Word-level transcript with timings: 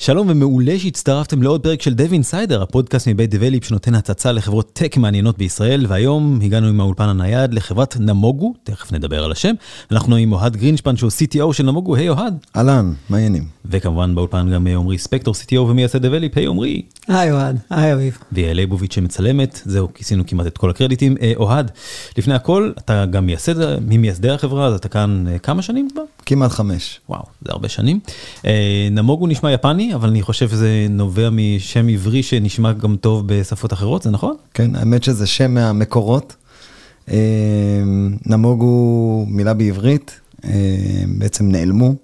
שלום 0.00 0.26
ומעולה 0.30 0.78
שהצטרפתם 0.78 1.42
לעוד 1.42 1.62
פרק 1.62 1.82
של 1.82 1.94
Dev 1.94 2.12
Insider, 2.12 2.62
הפודקאסט 2.62 3.08
מבית 3.08 3.30
Develeap 3.30 3.64
שנותן 3.64 3.94
הצצה 3.94 4.32
לחברות 4.32 4.70
tech 4.72 4.96
מעניינות 4.96 5.38
בישראל, 5.38 5.86
והיום 5.88 6.38
הגענו 6.42 6.66
עם 6.66 6.80
האולפן 6.80 7.08
הנייד 7.08 7.54
לחברת 7.54 7.96
Namogoo, 8.00 8.54
תכף 8.64 8.92
נדבר 8.92 9.24
על 9.24 9.32
השם, 9.32 9.54
אנחנו 9.92 10.16
עם 10.16 10.32
אוהד 10.32 10.56
גרינשפן 10.56 10.96
שהוא 10.96 11.10
CTO 11.10 11.52
של 11.52 11.64
נמוגו, 11.64 11.96
היי 11.96 12.08
אוהד. 12.08 12.38
אהלן, 12.56 12.92
מה 13.10 13.16
העניינים? 13.16 13.44
וכמובן 13.64 14.14
באולפן 14.14 14.50
גם 14.50 14.66
עמרי 14.66 14.98
ספקטור 14.98 15.34
CTO 15.34 15.58
ומייסד 15.58 16.06
דבליפ, 16.06 16.36
היי 16.36 16.46
עמרי. 16.46 16.82
היי 17.08 17.32
אוהד, 17.32 17.58
היי 17.70 17.92
אביב. 17.92 18.18
ויעל 18.32 18.56
ליבוביץ' 18.56 18.94
שמצלמת, 18.94 19.62
זהו, 19.64 19.88
כיסינו 19.94 20.24
כמעט 20.26 20.46
את 20.46 20.58
כל 20.58 20.70
הקרדיטים. 20.70 21.16
אה, 21.22 21.32
אוהד, 21.36 21.70
לפני 22.18 22.34
הכל, 22.34 22.72
אתה 22.78 23.06
גם 23.06 23.26
מייסד, 23.26 23.80
ממייסדי 23.80 24.30
החברה, 24.30 24.66
אז 24.66 24.74
אתה 24.74 24.88
כאן 24.88 25.24
אה, 25.28 25.38
כמה 25.38 25.62
שנים 25.62 25.88
כבר? 25.92 26.02
כמעט 26.26 26.50
חמש. 26.50 27.00
וואו, 27.08 27.22
זה 27.44 27.52
הרבה 27.52 27.68
שנים. 27.68 28.00
אה, 28.46 28.88
נמוגו 28.90 29.26
נשמע 29.26 29.52
יפני, 29.52 29.87
אבל 29.94 30.08
אני 30.08 30.22
חושב 30.22 30.48
שזה 30.48 30.86
נובע 30.90 31.30
משם 31.30 31.88
עברי 31.88 32.22
שנשמע 32.22 32.72
גם 32.72 32.96
טוב 32.96 33.22
בשפות 33.26 33.72
אחרות, 33.72 34.02
זה 34.02 34.10
נכון? 34.10 34.36
כן, 34.54 34.76
האמת 34.76 35.02
שזה 35.02 35.26
שם 35.26 35.54
מהמקורות. 35.54 36.36
נמוגו 38.26 39.24
מילה 39.28 39.54
בעברית, 39.54 40.20
בעצם 41.06 41.48
נעלמו. 41.48 41.94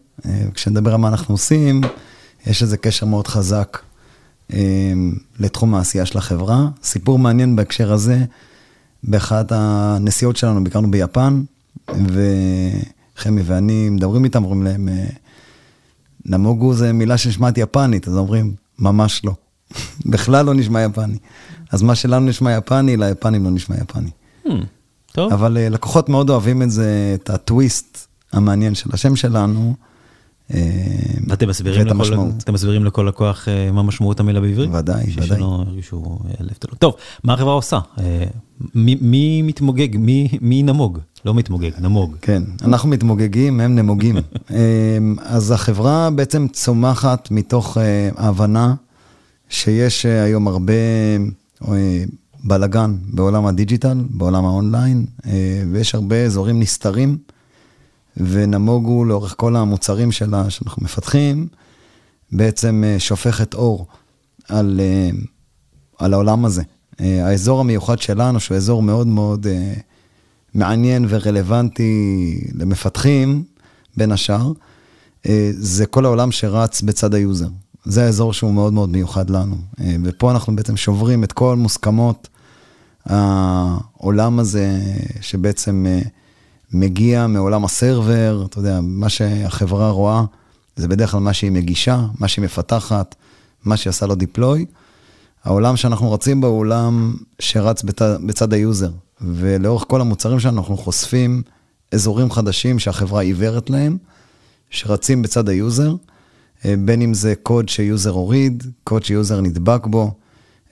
כשנדבר 0.54 0.90
על 0.90 0.96
מה 0.96 1.08
אנחנו 1.08 1.34
עושים, 1.34 1.80
יש 2.46 2.62
איזה 2.62 2.76
קשר 2.76 3.06
מאוד 3.06 3.26
חזק 3.26 3.78
לתחום 5.38 5.74
העשייה 5.74 6.06
של 6.06 6.19
החברה. 6.19 6.69
סיפור 6.82 7.19
מעניין 7.19 7.56
בהקשר 7.56 7.92
הזה, 7.92 8.24
באחת 9.04 9.52
הנסיעות 9.54 10.36
שלנו 10.36 10.64
ביקרנו 10.64 10.91
ביפן, 10.91 11.42
וחמי 11.88 13.42
ואני 13.44 13.88
מדברים 13.91 14.24
איתם, 14.24 14.44
אומרים 14.44 14.62
להם, 14.62 14.88
נמוגו 16.27 16.75
זה 16.75 16.92
מילה 16.92 17.19
שנשמעת 17.19 17.58
יפנית, 17.58 18.08
אז 18.08 18.17
אומרים, 18.17 18.55
ממש 18.78 19.25
לא. 19.25 19.33
בכלל 20.12 20.47
לא 20.47 20.55
נשמע 20.55 20.83
יפני. 20.83 21.19
אז 21.72 21.83
מה 21.83 21.94
שלנו 21.94 22.27
נשמע 22.27 22.53
יפני, 22.53 22.97
ליפנים 22.97 23.44
לא 23.44 23.50
נשמע 23.50 23.77
יפני. 23.77 24.11
Hmm, 24.47 24.50
טוב. 25.12 25.33
אבל 25.33 25.58
לקוחות 25.61 26.08
מאוד 26.08 26.31
אוהבים 26.31 26.62
את 26.62 26.70
זה, 26.70 27.16
את 27.22 27.31
הטוויסט 27.31 28.06
המעניין 28.33 28.75
של 28.75 28.91
השם 28.92 29.16
שלנו. 29.16 29.75
ואתם 31.28 31.48
מסבירים, 31.48 31.87
לכל, 31.87 32.14
אתם 32.42 32.55
מסבירים 32.55 32.84
לכל 32.84 33.03
לקוח 33.09 33.48
מה 33.73 33.83
משמעות 33.83 34.20
המילה 34.20 34.41
בעברית? 34.41 34.70
ודאי, 34.73 35.05
ודאי. 35.17 35.27
שלא 35.27 35.64
ירגישו 35.69 36.19
לב 36.41 36.53
תלוי. 36.59 36.77
טוב, 36.78 36.95
מה 37.25 37.34
החברה 37.34 37.53
עושה? 37.53 37.78
מי, 38.75 38.97
מי 39.00 39.42
מתמוגג? 39.42 39.97
מי, 39.97 40.28
מי 40.41 40.62
נמוג? 40.62 40.98
לא 41.25 41.34
מתמוגג, 41.34 41.70
נמוג. 41.81 42.17
כן, 42.20 42.42
אנחנו 42.62 42.89
מתמוגגים, 42.89 43.61
הם 43.61 43.75
נמוגים. 43.75 44.17
אז 45.25 45.50
החברה 45.50 46.11
בעצם 46.11 46.47
צומחת 46.53 47.28
מתוך 47.31 47.77
ההבנה 48.17 48.75
שיש 49.48 50.06
היום 50.06 50.48
הרבה 50.48 50.72
בלגן 52.45 52.97
בעולם 53.12 53.47
הדיג'יטל, 53.47 53.98
בעולם 54.11 54.45
האונליין, 54.45 55.06
ויש 55.72 55.95
הרבה 55.95 56.25
אזורים 56.25 56.61
נסתרים. 56.61 57.19
ו 58.16 58.27
Namogoo 58.27 59.05
לאורך 59.04 59.34
כל 59.36 59.56
המוצרים 59.56 60.12
שלה, 60.12 60.50
שאנחנו 60.50 60.84
מפתחים, 60.84 61.48
בעצם 62.32 62.84
שופכת 62.98 63.54
אור 63.54 63.86
על, 64.48 64.80
על 65.98 66.12
העולם 66.12 66.44
הזה. 66.44 66.62
האזור 66.98 67.60
המיוחד 67.60 67.98
שלנו, 67.98 68.41
שהוא 68.41 68.56
אזור 68.56 68.82
מאוד 68.82 69.06
מאוד 69.06 69.47
מעניין 70.54 71.06
ורלוונטי 71.08 72.41
למפתחים, 72.54 73.44
בין 73.97 74.12
השאר, 74.12 74.53
זה 75.50 75.86
כל 75.86 76.04
העולם 76.04 76.32
שרץ 76.32 76.82
בצד 76.82 77.14
ה 77.15 77.20
user. 77.20 77.48
זה 77.84 78.04
האזור 78.04 78.32
שהוא 78.32 78.54
מאוד 78.54 78.72
מאוד 78.72 78.88
מיוחד 78.88 79.30
לנו. 79.30 79.56
ופה 80.04 80.30
אנחנו 80.30 80.56
בעצם 80.56 80.76
שוברים 80.76 81.24
את 81.24 81.32
כל 81.32 81.56
מוסכמות 81.56 82.28
העולם 83.06 84.38
הזה, 84.38 84.80
שבעצם... 85.20 85.86
מגיע 86.74 87.26
מעולם 87.26 87.64
ה 87.65 87.75
server, 87.75 88.44
אתה 88.48 88.58
יודע, 88.58 88.80
מה 88.82 89.08
שהחברה 89.08 89.90
רואה, 89.90 90.24
זה 90.76 90.88
בדרך 90.88 91.10
כלל 91.10 91.20
מה 91.20 91.32
שהיא 91.32 91.52
מגישה, 91.52 92.06
מה 92.18 92.28
שהיא 92.28 92.44
מפתחת, 92.44 93.14
מה 93.64 93.76
שהיא 93.76 93.90
עושה 93.90 94.06
לו 94.06 94.14
deploy. 94.15 94.66
העולם 95.44 95.76
שאנחנו 95.76 96.12
רצים 96.12 96.40
בו 96.40 96.46
הוא 96.46 96.58
עולם 96.58 97.14
שרץ 97.38 97.82
בצד, 97.82 98.16
בצד 98.26 98.52
ה 98.53 98.59
user, 98.59 98.91
ולאורך 99.20 99.84
כל 99.88 100.00
המוצרים 100.00 100.40
שלנו 100.40 100.60
אנחנו 100.60 100.76
חושפים 100.76 101.42
אזורים 101.92 102.30
חדשים 102.30 102.78
שהחברה 102.78 103.20
עיוורת 103.20 103.70
להם, 103.70 103.96
שרצים 104.70 105.22
בצד 105.22 105.48
ה 105.48 105.56
user, 105.56 105.94
אה, 106.64 106.74
בין 106.84 107.02
אם 107.02 107.14
זה 107.14 107.34
קוד 107.42 107.68
ש 107.69 107.82
user 107.82 108.10
הוריד, 108.10 108.64
קוד 108.84 109.04
ש 109.04 109.16
user 109.16 109.41
נדבק 109.41 109.86
בו, 109.86 110.12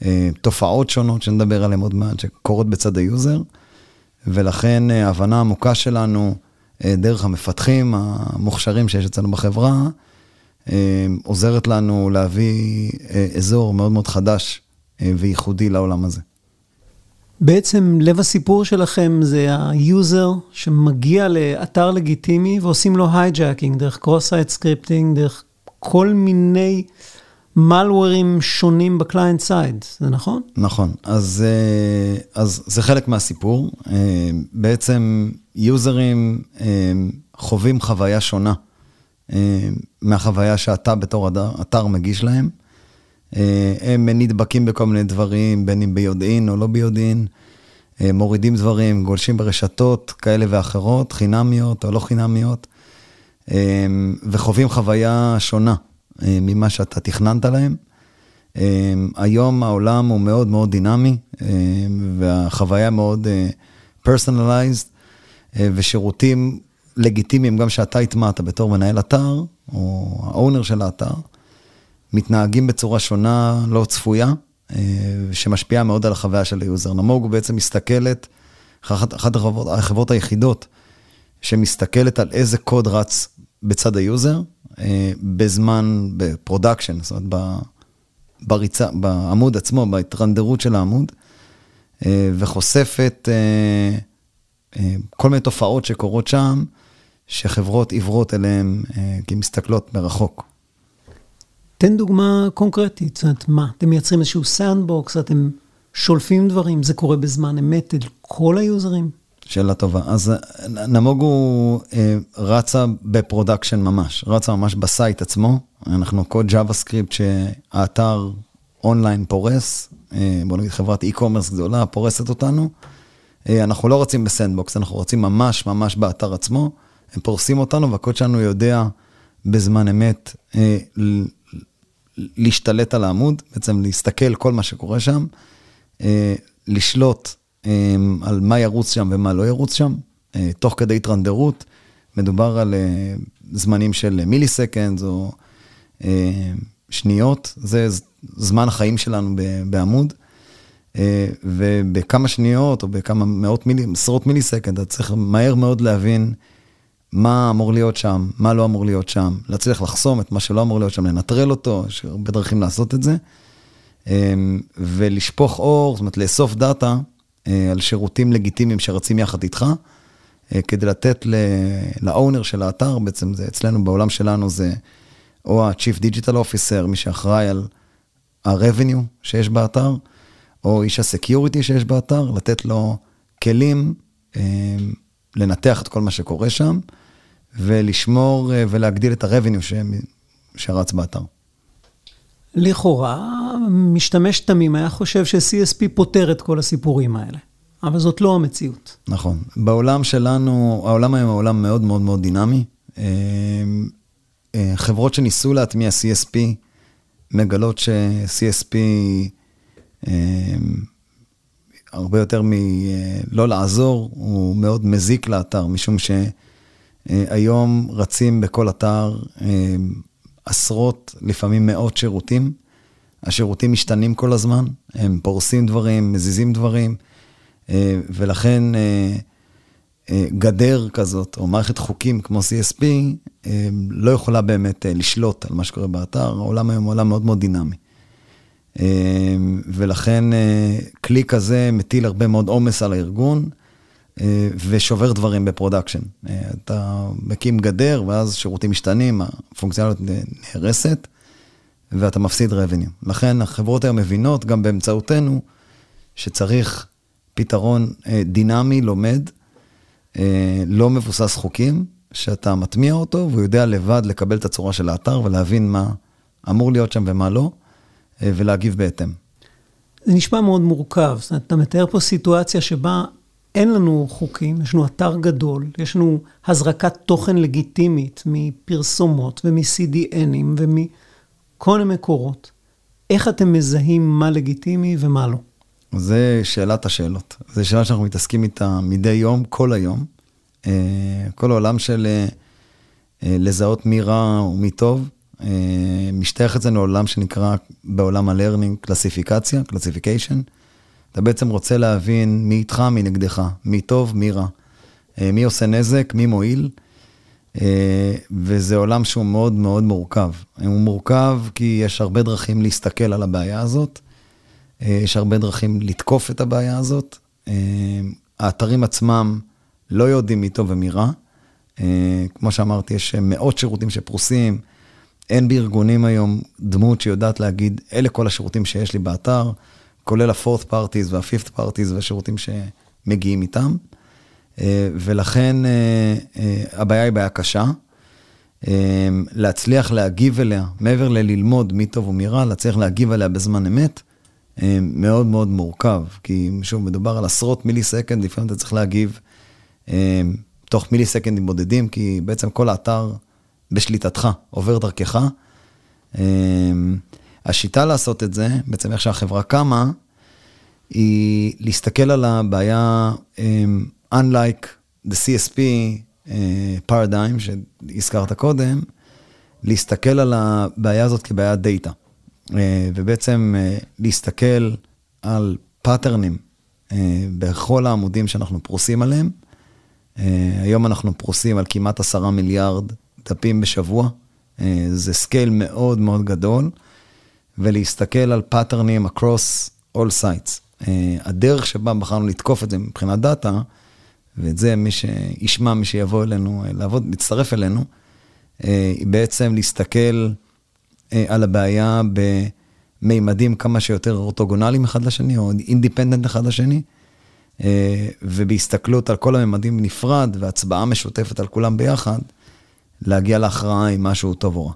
אה, 0.05 0.31
תופעות 0.41 0.91
שונות 0.91 1.23
שנדבר 1.23 1.65
עליהן 1.65 1.81
עוד 1.81 1.95
מעט, 1.95 2.21
שקורות 2.21 2.71
בצד 2.71 2.99
ה 2.99 3.06
user. 3.06 3.43
ולכן 4.27 4.91
אה, 4.91 5.07
ההבנה 5.07 5.37
העמוקה 5.37 5.75
שלנו, 5.75 6.35
אה, 6.85 6.97
דרך 6.97 7.25
המפתחים 7.25 7.95
המוכשרים 7.95 8.89
שיש 8.89 9.07
אצלנו 9.07 9.31
בחברה, 9.31 9.81
אה, 10.73 11.07
עוזרת 11.25 11.67
לנו 11.67 12.11
להביא 12.11 12.91
אזור 13.37 13.75
מאוד 13.75 13.93
מאוד 13.93 14.09
חדש 14.09 14.63
וייחודי 15.01 15.69
לעולם 15.69 16.05
הזה. 16.05 16.21
בעצם 17.41 17.99
לב 18.01 18.21
הסיפור 18.21 18.65
שלכם 18.65 19.21
זה 19.23 19.47
ה 19.71 19.83
user 19.83 20.33
שמגיע 20.53 21.29
לאתר 21.29 21.91
לגיטימי 21.91 22.61
ועושים 22.61 22.97
לו 22.97 23.09
hijacking 23.13 23.79
דרך 23.79 23.99
cross-site 23.99 24.49
scripting, 24.49 25.17
דרך 25.17 25.45
כל 25.79 26.09
מיני 26.09 26.85
malware 27.57 28.22
ים 28.22 28.41
שונים 28.41 28.99
ב 28.99 29.05
client 29.05 29.41
side, 29.41 29.85
זה 29.99 30.11
נכון? 30.11 30.43
נכון, 30.57 30.95
אז, 31.03 31.45
אה, 31.47 32.43
אז 32.43 32.63
זה 32.67 32.83
חלק 32.83 33.09
מהסיפור. 33.09 33.71
אה, 33.91 34.31
בעצם 34.53 35.31
user 35.57 36.14
ים 36.14 36.43
אה, 36.61 36.93
חווים 37.37 37.81
חוויה 37.81 38.21
שונה 38.21 38.53
מהחוויה 40.03 40.57
שאתה 40.57 40.95
בתור 40.95 41.29
אתר 41.61 41.87
מגיש 41.87 42.25
להם. 42.25 42.49
הם 43.81 44.09
נדבקים 44.09 44.65
בכל 44.65 44.87
מיני 44.87 45.05
דברים, 45.05 45.67
בין 45.67 45.83
אם 45.83 45.95
ביודעין 45.95 46.49
או 46.49 46.57
לא 46.57 46.67
ביודעין, 46.67 47.27
מורידים 48.01 48.57
דברים, 48.57 49.05
גולשים 49.05 49.37
ברשתות 49.37 50.11
כאלה 50.11 50.47
ואחרות, 50.49 51.13
חינמיות 51.13 51.85
או 51.85 51.91
לא 51.91 51.99
חינמיות, 51.99 52.67
וחווים 54.23 54.69
חוויה 54.69 55.37
שונה. 55.39 55.75
אה, 56.23 56.39
ממה 56.41 56.71
שאתה 56.71 57.01
תכננת 57.01 57.45
להם. 57.45 57.77
אה, 58.57 58.95
היום 59.17 59.63
העולם 59.63 60.09
הוא 60.09 60.21
מאוד 60.21 60.49
מאוד 60.49 60.71
דינמי, 60.71 61.17
אה, 61.43 61.47
והחוויה 62.19 62.91
מאוד 62.91 63.27
פרסונליזed, 64.07 64.87
ושירותים 65.57 66.61
לגיטימיים, 66.97 67.57
גם 67.57 67.69
שאתה 67.69 67.99
הטמעת 67.99 68.41
בתור 68.41 68.71
מנהל 68.71 68.99
אתר, 68.99 69.45
או 69.73 70.21
ה 70.25 70.31
owner 70.31 70.63
של 70.63 70.83
האתר, 70.83 71.15
מתנהגים 72.13 72.67
בצורה 72.67 72.99
שונה, 72.99 73.65
לא 73.69 73.85
צפויה, 73.85 74.33
שמשפיעה 75.33 75.85
מאוד 75.85 76.07
על 76.07 76.13
החוויה 76.13 76.45
של 76.45 76.61
ה 76.61 76.66
user. 76.66 76.93
Namogoo 76.93 77.31
בעצם 77.31 77.57
מסתכלת, 77.57 78.29
אחת, 78.83 79.37
החברות 79.73 80.11
היחידות 80.11 80.67
שמסתכלת 81.41 82.19
על 82.19 82.29
איזה 82.33 82.59
קוד 82.59 82.87
רץ 82.87 83.29
בצד 83.63 83.97
ה 83.97 84.04
user, 84.04 84.43
אה, 84.79 85.13
בזמן, 85.23 86.09
ב 86.17 86.24
production, 86.24 87.03
זאת 87.03 87.23
אומרת, 87.33 87.61
בריצה, 88.43 88.89
בעמוד 88.93 89.57
עצמו, 89.57 89.87
בהתרנדרות 89.87 90.61
של 90.61 90.75
העמוד, 90.75 91.13
אה, 92.07 92.31
וחושפת 92.35 93.29
אה, 93.33 93.99
כל 95.11 95.31
מיני 95.31 95.41
תופעות 95.41 95.85
שקורות 95.85 96.29
שם, 96.29 96.65
שחברות 97.27 97.93
עיוורות 97.93 98.35
אליהן, 98.35 98.83
כי 99.27 99.35
מסתכלות 99.35 99.95
מרחוק. 99.95 100.45
תן 101.79 101.97
דוגמה 101.97 102.49
קונקרטית, 102.55 103.17
זאת 103.17 103.25
אומרת, 103.25 103.49
מה, 103.49 103.71
אתם 103.79 103.91
מייצרים 103.91 104.21
איזשהו 104.21 104.45
sandbox, 104.45 105.17
אתם 105.17 105.51
שולפים 105.95 106.49
דברים, 106.49 106.83
זה 106.83 106.95
קורה 106.95 107.17
בזמן 107.17 107.59
אמת 107.59 107.95
אל 107.95 108.09
כל 108.21 108.59
ה 108.59 108.65
user 108.65 108.91
ים? 108.91 109.11
שאלה 109.45 109.75
טובה. 109.75 110.01
אז 110.07 110.33
Namogoo 110.69 111.81
אה, 111.93 112.17
רצה 112.37 112.85
ב 113.03 113.10
production 113.10 113.81
ממש, 113.81 114.25
רצה 114.27 114.57
ממש 114.57 114.75
ב 114.75 114.84
site 114.84 115.23
עצמו. 115.23 115.61
אנחנו 115.87 116.25
קוד 116.25 116.51
JavaScript 116.51 117.11
שהאתר 117.11 118.31
אונליין 118.85 119.25
פורס, 119.25 119.89
אה, 120.13 120.43
בוא 120.47 120.59
נגיד 120.59 120.71
חברת 120.71 121.05
e-commerce 121.05 121.53
גדולה, 121.53 121.87
פורסת 121.87 122.29
אותנו, 122.29 122.71
אנחנו 123.49 123.89
לא 123.89 123.97
רצים 123.97 124.25
ב 124.25 124.31
sandbox, 124.31 124.77
אנחנו 124.77 124.97
רצים 124.97 125.23
ממש 125.23 125.67
ממש 125.67 125.97
באתר 125.97 126.35
עצמו. 126.35 126.71
הם 127.15 127.21
פורסים 127.21 127.59
אותנו, 127.59 127.93
והקוד 127.93 128.17
שלנו 128.17 128.41
יודע 128.41 128.85
בזמן 129.47 129.89
אמת 129.89 130.37
להשתלט 132.17 132.95
על 132.95 133.05
העמוד, 133.05 133.43
בעצם 133.55 133.83
להסתכל 133.83 134.35
כל 134.35 134.53
מה 134.53 134.63
שקורה 134.63 135.01
שם, 135.01 135.27
לשלוט 136.69 137.35
על 138.23 138.41
מה 138.41 138.59
ירוץ 138.59 138.93
שם 138.93 139.09
ומה 139.13 139.33
לא 139.33 139.47
ירוץ 139.47 139.75
שם, 139.75 139.95
תוך 140.59 140.75
כדי 140.77 140.97
התרנדרות. 140.97 141.65
מדובר 142.17 142.59
על 142.59 142.75
זמנים 143.53 143.93
של 143.93 144.23
millisecond 144.27 145.03
או 145.03 145.33
שניות, 146.91 147.55
זה 147.57 147.89
זמן 148.37 148.69
החיים 148.69 148.99
שלנו 148.99 149.37
בעמוד. 149.67 150.13
ובכמה 151.45 152.29
שניות 152.29 152.83
או 152.83 152.89
בכמה 152.89 153.25
מאות 153.25 153.67
מילי, 153.67 153.87
עשרות 153.93 154.27
מיליסקנד, 154.27 154.81
אתה 154.81 154.91
צריך 154.91 155.13
מהר 155.17 155.55
מאוד 155.55 155.81
להבין 155.81 156.35
מה 157.13 157.51
אמור 157.51 157.73
להיות 157.73 157.97
שם, 157.97 158.31
מה 158.39 158.55
לא 158.55 158.65
אמור 158.65 158.87
להיות 158.87 159.09
שם, 159.09 159.39
להצליח 159.49 159.83
לחסום 159.83 160.21
את 160.21 160.33
מה 160.33 160.41
שלא 160.41 160.63
אמור 160.63 160.79
להיות 160.79 160.93
שם, 160.93 161.07
לנטרל 161.07 161.51
אותו, 161.51 161.85
יש 161.89 162.05
הרבה 162.05 162.33
דרכים 162.33 162.61
לעשות 162.61 162.95
את 162.95 163.03
זה. 163.03 163.17
ולשפוך 164.77 165.59
אור, 165.59 165.95
זאת 165.95 166.01
אומרת, 166.01 166.17
לאסוף 166.17 166.55
דאטה 166.55 166.99
על 167.47 167.81
שירותים 167.81 168.33
לגיטימיים 168.33 168.79
שרצים 168.79 169.19
יחד 169.19 169.43
איתך, 169.43 169.67
כדי 170.69 170.87
לתת 170.87 171.27
לאונר 172.01 172.43
של 172.43 172.63
האתר, 172.63 172.99
בעצם 172.99 173.35
זה 173.35 173.47
אצלנו 173.49 173.85
בעולם 173.85 174.11
שלנו 174.11 174.51
זה 174.51 174.73
או 175.45 175.67
ה-Chief 175.67 175.99
Digital 175.99 176.33
Officer, 176.33 176.87
מי 176.87 176.97
שאחראי 176.97 177.49
על 177.49 177.67
ה-revenue 178.45 179.03
שיש 179.23 179.49
באתר, 179.49 179.97
או 180.65 180.83
איש 180.83 181.01
הסקיוריטי 181.01 181.63
שיש 181.63 181.85
באתר, 181.85 182.31
לתת 182.31 182.65
לו 182.65 182.97
כלים 183.43 183.95
אה, 184.37 184.77
לנתח 185.37 185.83
את 185.83 185.89
כל 185.89 186.01
מה 186.01 186.11
שקורה 186.11 186.51
שם, 186.51 186.79
ולשמור 187.57 188.55
אה, 188.55 188.65
ולהגדיל 188.69 189.13
את 189.13 189.25
ה-revenue. 189.25 189.63
שרץ 190.57 190.93
באתר. 190.93 191.21
לכאורה, 192.55 193.29
משתמש 193.71 194.41
תמים 194.41 194.75
היה 194.75 194.89
חושב 194.89 195.25
ש-CSP 195.25 195.89
פותר 195.95 196.33
את 196.33 196.43
כל 196.43 196.59
הסיפורים 196.59 197.17
האלה, 197.17 197.39
אבל 197.83 197.99
זאת 197.99 198.21
לא 198.21 198.35
המציאות. 198.35 198.97
נכון. 199.09 199.43
בעולם 199.57 200.05
שלנו, 200.05 200.83
העולם 200.87 201.15
היום 201.15 201.29
הוא 201.31 201.39
עולם 201.39 201.63
מאוד 201.63 201.83
מאוד 201.83 202.01
מאוד 202.01 202.23
דינמי. 202.23 202.65
אה, 202.99 203.05
אה, 204.55 204.73
חברות 204.77 205.15
שניסו 205.15 205.53
להטמיע 205.53 205.89
CSP, 205.89 206.39
מגלות 207.31 207.79
ש-CSP 207.79 208.77
אמ, 210.09 210.13
הרבה 211.93 212.19
יותר 212.19 212.43
מלא 212.45 213.49
לעזור, 213.49 214.11
הוא 214.13 214.57
מאוד 214.57 214.87
מזיק 214.87 215.29
לאתר, 215.29 215.67
משום 215.67 215.97
שהיום 217.09 217.89
רצים 217.91 218.41
בכל 218.41 218.69
אתר 218.69 219.17
עשרות, 220.45 221.15
לפעמים 221.23 221.67
מאות 221.67 221.97
שירותים. 221.97 222.53
השירותים 223.23 223.73
משתנים 223.73 224.15
כל 224.15 224.33
הזמן, 224.33 224.65
הם 224.95 225.21
פורסים 225.23 225.67
דברים, 225.67 226.13
מזיזים 226.13 226.53
דברים, 226.53 226.97
אה, 227.71 228.01
ולכן 228.11 228.75
אה, 228.75 229.17
אה, 230.11 230.27
גדר 230.39 230.89
כזאת, 230.89 231.37
או 231.37 231.47
מערכת 231.47 231.79
חוקים 231.79 232.21
כמו 232.21 232.41
CSP, 232.41 232.85
לא 233.91 234.11
יכולה 234.11 234.41
באמת 234.41 234.87
לשלוט 234.89 235.45
על 235.45 235.57
מה 235.57 235.65
שקורה 235.65 235.87
באתר. 235.87 236.29
העולם 236.29 236.71
היום 236.71 236.85
הוא 236.85 236.91
עולם 236.91 237.09
מאוד 237.09 237.25
מאוד 237.25 237.41
דינמי. 237.41 237.77
ולכן 239.67 240.25
כלי 241.05 241.25
כזה 241.25 241.71
מטיל 241.73 242.05
הרבה 242.05 242.27
מאוד 242.27 242.49
עומס 242.49 242.83
על 242.83 242.93
הארגון 242.93 243.49
ושובר 244.57 245.13
דברים 245.13 245.45
ב 245.45 245.50
production. 245.50 246.01
אה, 246.29 246.41
אתה 246.65 247.07
מקים 247.23 247.59
גדר 247.59 248.05
ואז 248.07 248.35
שירותים 248.35 248.71
משתנים, 248.71 249.23
הפונקציונליות 249.23 249.99
נהרסת 250.01 251.07
ואתה 251.93 252.19
מפסיד 252.19 252.53
revenue. 252.53 253.09
לכן 253.09 253.43
החברות 253.43 253.85
היום 253.85 253.97
מבינות, 253.97 254.45
גם 254.45 254.63
באמצעותנו, 254.63 255.41
שצריך 256.15 256.87
פתרון 257.35 257.93
דינמי, 258.25 258.81
לומד, 258.81 259.31
לא 260.67 260.91
מבוסס 260.91 261.37
חוקים, 261.37 261.85
שאתה 262.13 262.55
מטמיע 262.55 262.93
אותו 262.93 263.29
והוא 263.31 263.43
יודע 263.43 263.67
לבד 263.67 264.03
לקבל 264.05 264.37
את 264.37 264.45
הצורה 264.45 264.73
של 264.73 264.89
האתר 264.89 265.21
ולהבין 265.25 265.69
מה 265.69 265.93
אמור 266.51 266.73
להיות 266.73 266.93
שם 266.93 267.05
ומה 267.07 267.31
לא. 267.31 267.51
אה, 268.23 268.31
ולהגיב 268.35 268.77
בהתאם. 268.77 269.13
זה 270.05 270.13
נשמע 270.13 270.41
מאוד 270.41 270.61
מורכב. 270.61 271.19
זאת 271.21 271.31
אומרת, 271.31 271.47
אתה 271.47 271.57
מתאר 271.57 271.87
פה 271.87 272.01
סיטואציה 272.01 272.61
שבה 272.61 273.05
אין 273.55 273.73
לנו 273.73 274.07
חוקים, 274.11 274.63
יש 274.63 274.75
לנו 274.75 274.87
אתר 274.87 275.17
גדול, 275.17 275.67
יש 275.79 275.97
לנו 275.97 276.19
הזרקת 276.47 276.97
תוכן 277.07 277.37
לגיטימית 277.37 278.23
מפרסומות 278.27 279.41
ומ-CDNים 279.45 280.47
ומכל 280.57 281.81
המקורות. 281.81 282.51
איך 283.11 283.29
אתם 283.29 283.53
מזהים 283.53 284.19
מה 284.19 284.31
לגיטימי 284.31 284.97
ומה 284.99 285.27
לא? 285.27 285.37
זה 285.97 286.41
שאלת 286.45 286.87
השאלות. 286.87 287.37
זו 287.53 287.69
שאלה 287.69 287.85
שאנחנו 287.85 288.05
מתעסקים 288.05 288.43
איתה 288.43 288.81
מדי 288.81 289.13
יום, 289.13 289.45
כל 289.45 289.73
היום. 289.73 290.05
אה, 290.67 291.27
כל 291.35 291.51
העולם 291.51 291.79
של 291.79 292.07
אה, 292.07 292.27
לזהות 293.39 293.87
מי 293.87 294.01
רע 294.01 294.43
ומי 294.43 294.71
טוב, 294.71 295.09
אה, 295.41 295.49
משתייך 296.13 296.57
אצלנו 296.57 296.77
לעולם 296.77 297.07
שנקרא 297.07 297.57
בעולם 297.85 298.29
ה 298.29 298.34
learning 298.34 298.77
קלסיפיקציה, 298.81 299.63
classification. 299.65 300.41
אתה 301.13 301.21
בעצם 301.21 301.49
רוצה 301.49 301.77
להבין 301.79 302.49
מי 302.49 302.55
איתך, 302.55 302.81
מי 302.81 303.03
נגדך, 303.03 303.43
מי 303.65 303.81
טוב, 303.81 304.17
מי 304.17 304.31
רע, 304.31 304.47
אה, 305.21 305.33
מי 305.33 305.43
עושה 305.43 305.67
נזק, 305.67 306.13
מי 306.15 306.27
מועיל. 306.27 306.71
אה, 307.61 308.15
וזה 308.31 308.77
עולם 308.77 309.05
שהוא 309.05 309.25
מאוד 309.25 309.53
מאוד 309.53 309.83
מורכב. 309.83 310.31
הוא 310.59 310.81
מורכב 310.81 311.41
כי 311.55 311.81
יש 311.85 312.01
הרבה 312.01 312.23
דרכים 312.23 312.63
להסתכל 312.63 313.13
על 313.13 313.23
הבעיה 313.23 313.61
הזאת, 313.61 314.01
יש 314.81 315.17
הרבה 315.17 315.39
דרכים 315.39 315.81
לתקוף 315.81 316.31
את 316.31 316.41
הבעיה 316.41 316.79
הזאת. 316.79 317.17
האתרים 318.39 318.85
עצמם 318.85 319.41
לא 319.91 320.05
יודעים 320.05 320.41
מי 320.41 320.49
טוב 320.49 320.71
ומי 320.71 320.91
רע. 320.91 321.11
כמו 322.35 322.51
שאמרתי, 322.51 322.95
יש 322.95 323.15
מאות 323.15 323.59
שירותים 323.59 323.91
שפרוסים, 323.91 324.59
אין 325.31 325.49
בארגונים 325.49 326.05
היום 326.05 326.41
דמות 326.61 327.01
שיודעת 327.01 327.41
להגיד, 327.41 327.81
אלה 327.93 328.09
כל 328.09 328.27
השירותים 328.27 328.65
שיש 328.65 328.93
לי 328.93 328.99
באתר, 328.99 329.53
כולל 330.05 330.31
ה-fourth 330.31 330.65
parties 330.71 331.07
וה-fifth 331.11 331.59
parties 331.59 331.93
והשירותים 331.95 332.35
שמגיעים 332.39 333.43
איתם. 333.43 333.77
אה, 334.61 334.89
ולכן 334.95 335.65
אה, 335.65 336.15
אה, 336.37 336.65
הבעיה 336.73 337.03
היא 337.03 337.13
בעיה 337.13 337.29
קשה. 337.29 337.65
להצליח 339.33 339.93
להגיב 339.93 340.41
אליה, 340.41 340.65
מעבר 340.81 341.09
לללמוד 341.09 341.73
מי 341.73 341.87
טוב 341.87 342.09
ומי 342.09 342.27
רע, 342.27 342.45
להצליח 342.45 342.77
להגיב 342.77 343.13
אליה 343.13 343.29
בזמן 343.29 343.67
אמת, 343.67 344.03
מאוד 344.81 345.27
מאוד 345.27 345.49
מורכב. 345.49 346.05
כי 346.23 346.51
שוב, 346.63 346.83
מדובר 346.83 347.19
על 347.19 347.25
עשרות 347.25 347.67
מיליסקנד, 347.67 348.25
לפעמים 348.25 348.47
אתה 348.47 348.57
צריך 348.57 348.73
להגיב 348.73 349.21
תוך 350.71 350.93
מיליסקנדים 350.93 351.47
בודדים, 351.47 351.89
כי 351.89 352.21
בעצם 352.25 352.51
כל 352.51 352.69
האתר... 352.69 353.13
בשליטתך, 353.73 354.29
עובר 354.51 354.79
דרכך. 354.79 355.19
השיטה 357.47 357.85
לעשות 357.85 358.23
את 358.23 358.35
זה, 358.35 358.49
בעצם 358.67 358.93
איך 358.93 359.01
שהחברה 359.01 359.43
קמה, 359.43 359.91
היא 360.91 361.55
להסתכל 361.61 362.11
על 362.11 362.25
הבעיה, 362.25 363.13
אמ, 363.39 363.87
unlike 364.15 364.67
the 365.09 365.13
CSP 365.13 365.59
אה, 366.29 366.77
paradigm 366.91 367.39
שהזכרת 367.39 368.33
קודם, 368.33 368.81
להסתכל 369.63 370.21
על 370.21 370.33
הבעיה 370.37 371.05
הזאת 371.05 371.23
כבעיית 371.23 371.61
data. 371.61 371.91
אה, 372.55 372.91
ובעצם 372.95 373.55
אה, 373.59 373.79
להסתכל 373.99 374.71
על 375.23 375.57
patternים 375.83 376.37
בכל 377.39 377.87
העמודים 377.87 378.29
שאנחנו 378.29 378.63
פרוסים 378.63 379.03
עליהם. 379.03 379.31
היום 380.63 380.87
אנחנו 380.87 381.19
פרוסים 381.19 381.59
על 381.59 381.65
כמעט 381.69 382.01
עשרה 382.01 382.31
מיליארד 382.31 382.85
דפים 383.29 383.61
בשבוע, 383.61 384.09
אה, 384.61 384.87
זה 384.91 385.15
scale 385.15 385.51
מאוד 385.51 385.99
מאוד 385.99 386.25
גדול, 386.25 386.71
ולהסתכל 387.59 388.33
על 388.33 388.43
patternים 388.49 389.07
across 389.07 389.71
all 389.99 390.11
sites. 390.23 390.61
אה, 390.89 391.17
הדרך 391.25 391.67
שבה 391.67 391.95
בחרנו 391.95 392.27
לתקוף 392.27 392.63
את 392.63 392.71
זה 392.71 392.79
מבחינת 392.79 393.19
data, 393.19 393.61
ואת 394.37 394.59
זה 394.59 394.77
מי 394.77 394.91
שישמע, 394.91 395.75
מי 395.75 395.85
שיבוא 395.85 396.25
אלינו 396.25 396.65
אה, 396.65 396.73
לעבוד, 396.73 397.07
להצטרף 397.11 397.53
אלינו, 397.53 397.85
היא 398.59 399.07
בעצם 399.07 399.55
להסתכל 399.55 400.31
על 401.29 401.43
הבעיה 401.43 402.03
במימדים 403.03 403.55
כמה 403.55 403.81
שיותר 403.81 404.15
אורתוגונליים 404.15 404.85
אחד 404.85 405.05
לשני, 405.05 405.37
או 405.37 405.53
independent 405.69 406.27
אחד 406.27 406.47
לשני, 406.47 406.83
ובהסתכלות 408.23 409.11
על 409.11 409.17
כל 409.17 409.37
הממדים 409.37 409.77
בנפרד, 409.77 410.37
והצבעה 410.41 410.85
משותפת 410.85 411.41
על 411.41 411.47
כולם 411.47 411.77
ביחד, 411.77 412.19
להגיע 413.03 413.39
להכרעה 413.39 413.89
אם 413.89 414.03
משהו 414.03 414.35
טוב 414.35 414.57
או 414.57 414.67
רע. 414.67 414.73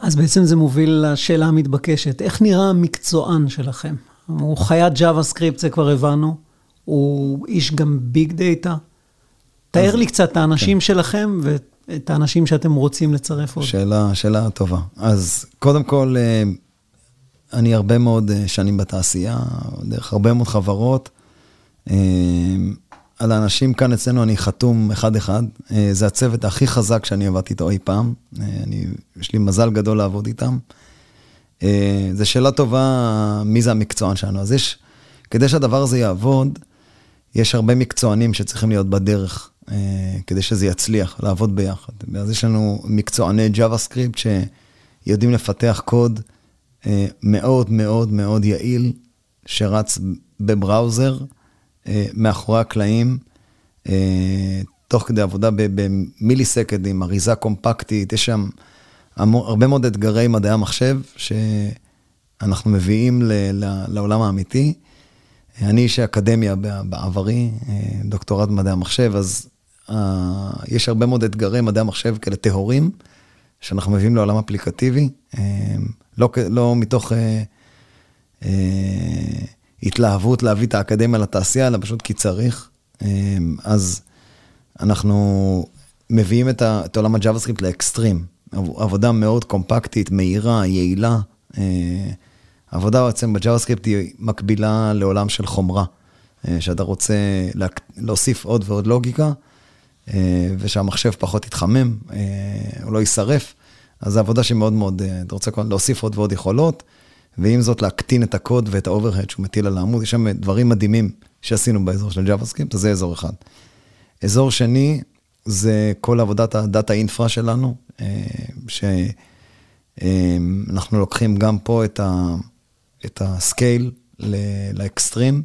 אז 0.00 0.16
בעצם 0.16 0.44
זה 0.44 0.56
מוביל 0.56 1.04
לשאלה 1.06 1.46
המתבקשת, 1.46 2.22
איך 2.22 2.42
נראה 2.42 2.70
המקצוען 2.70 3.48
שלכם? 3.48 3.94
הוא 4.26 4.56
חיית 4.56 4.92
JavaScript, 4.92 5.58
זה 5.58 5.70
כבר 5.70 5.88
הבנו, 5.88 6.36
הוא 6.84 7.46
איש 7.46 7.74
גם 7.74 7.98
ביג 8.02 8.32
דאטה. 8.32 8.76
תאר 9.70 9.96
לי 9.96 10.06
קצת 10.06 10.32
את 10.32 10.36
האנשים 10.36 10.76
כן. 10.76 10.80
שלכם 10.80 11.40
ואת 11.42 12.10
האנשים 12.10 12.46
שאתם 12.46 12.74
רוצים 12.74 13.14
לצרף 13.14 13.56
עוד. 13.56 13.64
שאלה, 13.64 14.14
שאלה 14.14 14.50
טובה. 14.50 14.80
אז 14.96 15.46
קודם 15.58 15.82
כל, 15.82 16.14
אה, 16.18 16.42
אני 17.52 17.74
הרבה 17.74 17.98
מאוד 17.98 18.30
אה, 18.30 18.48
שנים 18.48 18.76
בתעשייה, 18.76 19.38
דרך 19.82 20.12
הרבה 20.12 20.32
מאוד 20.32 20.48
חברות. 20.48 21.10
אה, 23.20 23.24
על 23.24 23.32
האנשים 23.32 23.74
כאן 23.74 23.92
אצלנו 23.92 24.22
אני 24.22 24.36
חתום 24.36 24.90
אחד-אחד. 24.90 25.42
זה 25.92 26.06
הצוות 26.06 26.44
הכי 26.44 26.66
חזק 26.66 27.04
שאני 27.04 27.26
עבדתי 27.26 27.52
איתו 27.52 27.70
אי 27.70 27.78
פעם. 27.84 28.14
אני, 28.40 28.84
יש 29.20 29.32
לי 29.32 29.38
מזל 29.38 29.70
גדול 29.70 29.98
לעבוד 29.98 30.26
איתם. 30.26 30.58
זו 32.14 32.26
שאלה 32.26 32.50
טובה, 32.50 33.42
מי 33.44 33.62
זה 33.62 33.70
המקצוען 33.70 34.16
שלנו. 34.16 34.40
אז 34.40 34.52
יש, 34.52 34.78
כדי 35.30 35.48
שהדבר 35.48 35.82
הזה 35.82 35.98
יעבוד, 35.98 36.58
יש 37.34 37.54
הרבה 37.54 37.74
מקצוענים 37.74 38.34
שצריכים 38.34 38.68
להיות 38.68 38.90
בדרך 38.90 39.50
אה, 39.70 40.18
כדי 40.26 40.42
שזה 40.42 40.66
יצליח, 40.66 41.20
לעבוד 41.22 41.56
ביחד. 41.56 41.92
אז 42.16 42.30
יש 42.30 42.44
לנו 42.44 42.82
מקצועני 42.84 43.50
JavaScript 43.54 44.18
שיודעים 45.06 45.32
לפתח 45.32 45.82
קוד 45.84 46.20
אה, 46.86 47.06
מאוד 47.22 47.70
מאוד 47.70 48.12
מאוד 48.12 48.44
יעיל, 48.44 48.92
שרץ 49.46 49.98
בבראוזר, 50.40 51.18
אה, 51.20 51.26
מאחורי 52.14 52.60
הקלעים, 52.60 53.18
תוך 54.88 55.02
כדי 55.02 55.20
עבודה 55.20 55.50
במיליסקנדים, 55.54 57.02
אריזה 57.02 57.34
קומפקטית, 57.34 58.12
יש 58.12 58.24
שם 58.24 58.48
הרבה 59.16 59.66
מאוד 59.66 59.84
אתגרי 59.86 60.28
מדעי 60.28 60.52
המחשב 60.52 61.00
שאנחנו 61.16 62.70
מביאים 62.70 63.22
לעולם 63.88 64.22
האמיתי. 64.22 64.74
אני 65.62 65.80
איש 65.80 65.98
האקדמיה 65.98 66.54
בעברי, 66.84 67.50
דוקטורט 68.04 68.48
במדעי 68.48 68.72
המחשב, 68.72 69.12
אז 69.16 69.48
uh, 69.88 69.92
יש 70.68 70.88
הרבה 70.88 71.06
מאוד 71.06 71.24
אתגרי 71.24 71.60
מדעי 71.60 71.80
המחשב 71.80 72.16
כאלה 72.22 72.36
טהורים, 72.36 72.90
שאנחנו 73.60 73.92
מביאים 73.92 74.16
לעולם 74.16 74.36
אפליקטיבי, 74.36 75.08
uh, 75.34 75.38
לא, 76.18 76.30
לא 76.50 76.76
מתוך 76.76 77.12
uh, 77.12 77.14
uh, 78.42 78.46
התלהבות 79.82 80.42
להביא 80.42 80.66
את 80.66 80.74
האקדמיה 80.74 81.20
לתעשייה, 81.20 81.66
אלא 81.66 81.78
פשוט 81.80 82.02
כי 82.02 82.14
צריך. 82.14 82.68
Uh, 82.98 83.06
אז 83.64 84.00
אנחנו 84.80 85.66
מביאים 86.10 86.48
את, 86.48 86.62
ה, 86.62 86.82
את 86.84 86.96
עולם 86.96 87.14
ה 87.14 87.18
JavaScript 87.18 87.62
ל 87.62 87.69
extreme, 87.69 88.24
עבודה 88.52 89.12
מאוד 89.12 89.44
קומפקטית, 89.44 90.10
מהירה, 90.10 90.66
יעילה. 90.66 91.18
Uh, 91.52 91.58
עבודה 92.70 93.06
בעצם 93.06 93.32
ב 93.32 93.37
JavaScript 93.37 93.86
היא 93.86 94.12
מקבילה 94.18 94.92
לעולם 94.92 95.28
של 95.28 95.46
חומרה, 95.46 95.84
שאתה 96.60 96.82
רוצה 96.82 97.14
להוסיף 97.96 98.44
עוד 98.44 98.64
ועוד 98.66 98.86
לוגיקה, 98.86 99.32
אה, 100.14 100.50
ושהמחשב 100.58 101.10
פחות 101.10 101.46
יתחמם, 101.46 101.96
אה, 102.12 102.18
או 102.84 102.90
לא 102.90 102.98
יישרף. 102.98 103.54
אז 104.00 104.12
זו 104.12 104.20
עבודה 104.20 104.42
שמאוד 104.42 104.72
מאוד, 104.72 105.02
אה, 105.02 105.22
אתה 105.26 105.34
רוצה 105.34 105.50
להוסיף 105.68 106.02
עוד 106.02 106.18
ועוד 106.18 106.32
יכולות, 106.32 106.82
ועם 107.38 107.60
זאת 107.60 107.82
להקטין 107.82 108.22
את 108.22 108.34
הקוד 108.34 108.68
ואת 108.72 108.86
ה 108.86 108.91
overhead 108.91 109.30
שהוא 109.30 109.44
מטיל 109.44 109.66
על 109.66 109.78
העמוד, 109.78 110.02
יש 110.02 110.10
שם 110.10 110.28
דברים 110.28 110.68
מדהימים 110.68 111.10
שעשינו 111.42 111.84
באזור 111.84 112.10
של 112.10 112.32
JavaScript, 112.32 112.74
אז 112.74 112.80
זה 112.80 112.90
אזור 112.90 113.14
אחד. 113.14 113.32
אזור 114.24 114.50
שני, 114.50 115.00
זה 115.44 115.92
כל 116.00 116.20
עבודת 116.20 116.54
ה 116.54 116.62
data 116.62 116.92
infra 116.92 117.28
שלנו, 117.28 117.76
שאנחנו 118.68 120.98
לוקחים 120.98 121.36
גם 121.36 121.58
פה 121.58 121.84
את, 121.84 122.00
ה, 122.00 122.34
את 123.04 123.22
ה 123.24 123.35
scale 123.35 123.90
ל 124.72 124.80
extreme. 124.80 125.42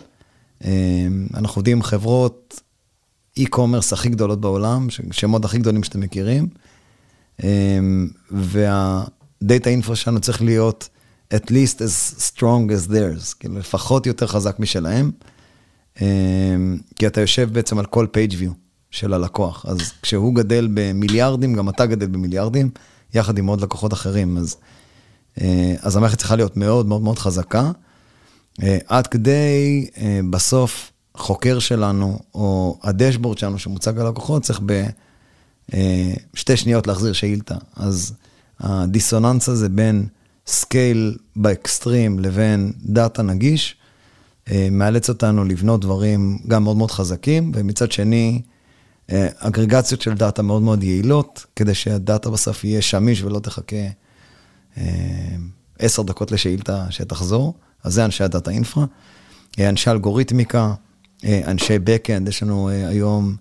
אנחנו 1.33 1.59
עובדים 1.59 1.77
עם 1.77 1.83
חברות 1.83 2.61
e-commerce 3.39 3.93
הכי 3.93 4.09
גדולות 4.09 4.41
בעולם, 4.41 4.87
שמות 5.11 5.45
הכי 5.45 5.57
גדולים 5.57 5.83
שאתם 5.83 5.99
מכירים, 5.99 6.47
וה-data 8.31 9.67
info 9.81 9.95
שלנו 9.95 10.19
צריך 10.19 10.41
להיות 10.41 10.89
at 11.33 11.51
least 11.51 11.81
as 11.81 12.21
strong 12.21 12.69
as 12.69 12.91
theirs, 12.91 13.35
כאילו 13.39 13.59
לפחות 13.59 14.05
יותר 14.07 14.27
חזק 14.27 14.59
משלהם, 14.59 15.11
אמ, 16.01 16.77
כי 16.95 17.07
אתה 17.07 17.21
יושב 17.21 17.49
בעצם 17.53 17.79
על 17.79 17.85
כל 17.85 18.07
page 18.13 18.33
view 18.33 18.53
של 18.91 19.13
הלקוח, 19.13 19.65
אז 19.67 19.91
כשהוא 20.01 20.35
גדל 20.35 20.67
במיליארדים, 20.73 21.53
גם 21.53 21.69
אתה 21.69 21.85
גדל 21.85 22.07
במיליארדים, 22.07 22.69
יחד 23.13 23.37
עם 23.37 23.47
עוד 23.47 23.61
לקוחות 23.61 23.93
אחרים, 23.93 24.37
אז, 24.37 24.55
אה, 25.41 25.75
אז 25.81 25.95
המערכת 25.95 26.17
צריכה 26.17 26.35
להיות 26.35 26.57
מאוד 26.57 26.85
מאוד 26.85 27.01
מאוד 27.01 27.19
חזקה, 27.19 27.71
אה, 28.63 28.77
עד 28.87 29.07
כדי 29.07 29.87
אה, 29.97 30.19
בסוף 30.29 30.91
החוקר 31.15 31.59
שלנו, 31.59 32.19
או 32.33 32.79
הדשבורד 32.83 33.37
שלנו 33.37 33.59
שמוצג 33.59 33.97
ללקוחות, 33.99 34.43
צריך 34.43 34.61
בשתי 36.33 36.51
אה, 36.51 36.57
שניות 36.57 36.87
להחזיר 36.87 37.13
שאילתה. 37.13 37.55
אז 37.75 38.13
הדיסוננס 38.59 39.49
הזה 39.49 39.69
בין 39.69 40.07
scale 40.47 41.17
ב 41.35 41.46
extreme 41.46 42.19
לבין 42.19 42.73
data 42.85 43.21
נגיש, 43.21 43.75
אה, 44.51 44.67
מאלץ 44.71 45.09
אותנו 45.09 45.45
לבנות 45.45 45.81
דברים 45.81 46.37
גם 46.47 46.63
מאוד 46.63 46.77
מאוד 46.77 46.91
חזקים, 46.91 47.51
ומצד 47.55 47.91
שני, 47.91 48.41
אה, 49.11 49.27
אגרגציות 49.37 50.01
של 50.01 50.13
data 50.13 50.41
מאוד 50.41 50.61
מאוד 50.61 50.83
יעילות, 50.83 51.45
כדי 51.55 51.73
שה 51.73 51.97
data 51.97 52.29
בסוף 52.29 52.63
יהיה 52.63 52.81
שמיש 52.81 53.23
ולא 53.23 53.39
תחכה 53.39 53.75
עשר 55.79 56.01
דקות 56.01 56.31
לשאילתה 56.31 56.85
שתחזור. 56.89 57.53
אז 57.83 57.93
זה 57.93 58.05
אנשי 58.05 58.23
ה 58.23 58.29
data 58.29 58.51
infra. 58.51 58.85
אנשי 59.59 59.89
אלגוריתמיקה, 59.89 60.73
אה, 61.25 61.41
אנשי 61.47 61.75
backend, 61.75 62.29
יש 62.29 62.43
לנו 62.43 62.69
אה, 62.69 62.87
היום 62.87 63.35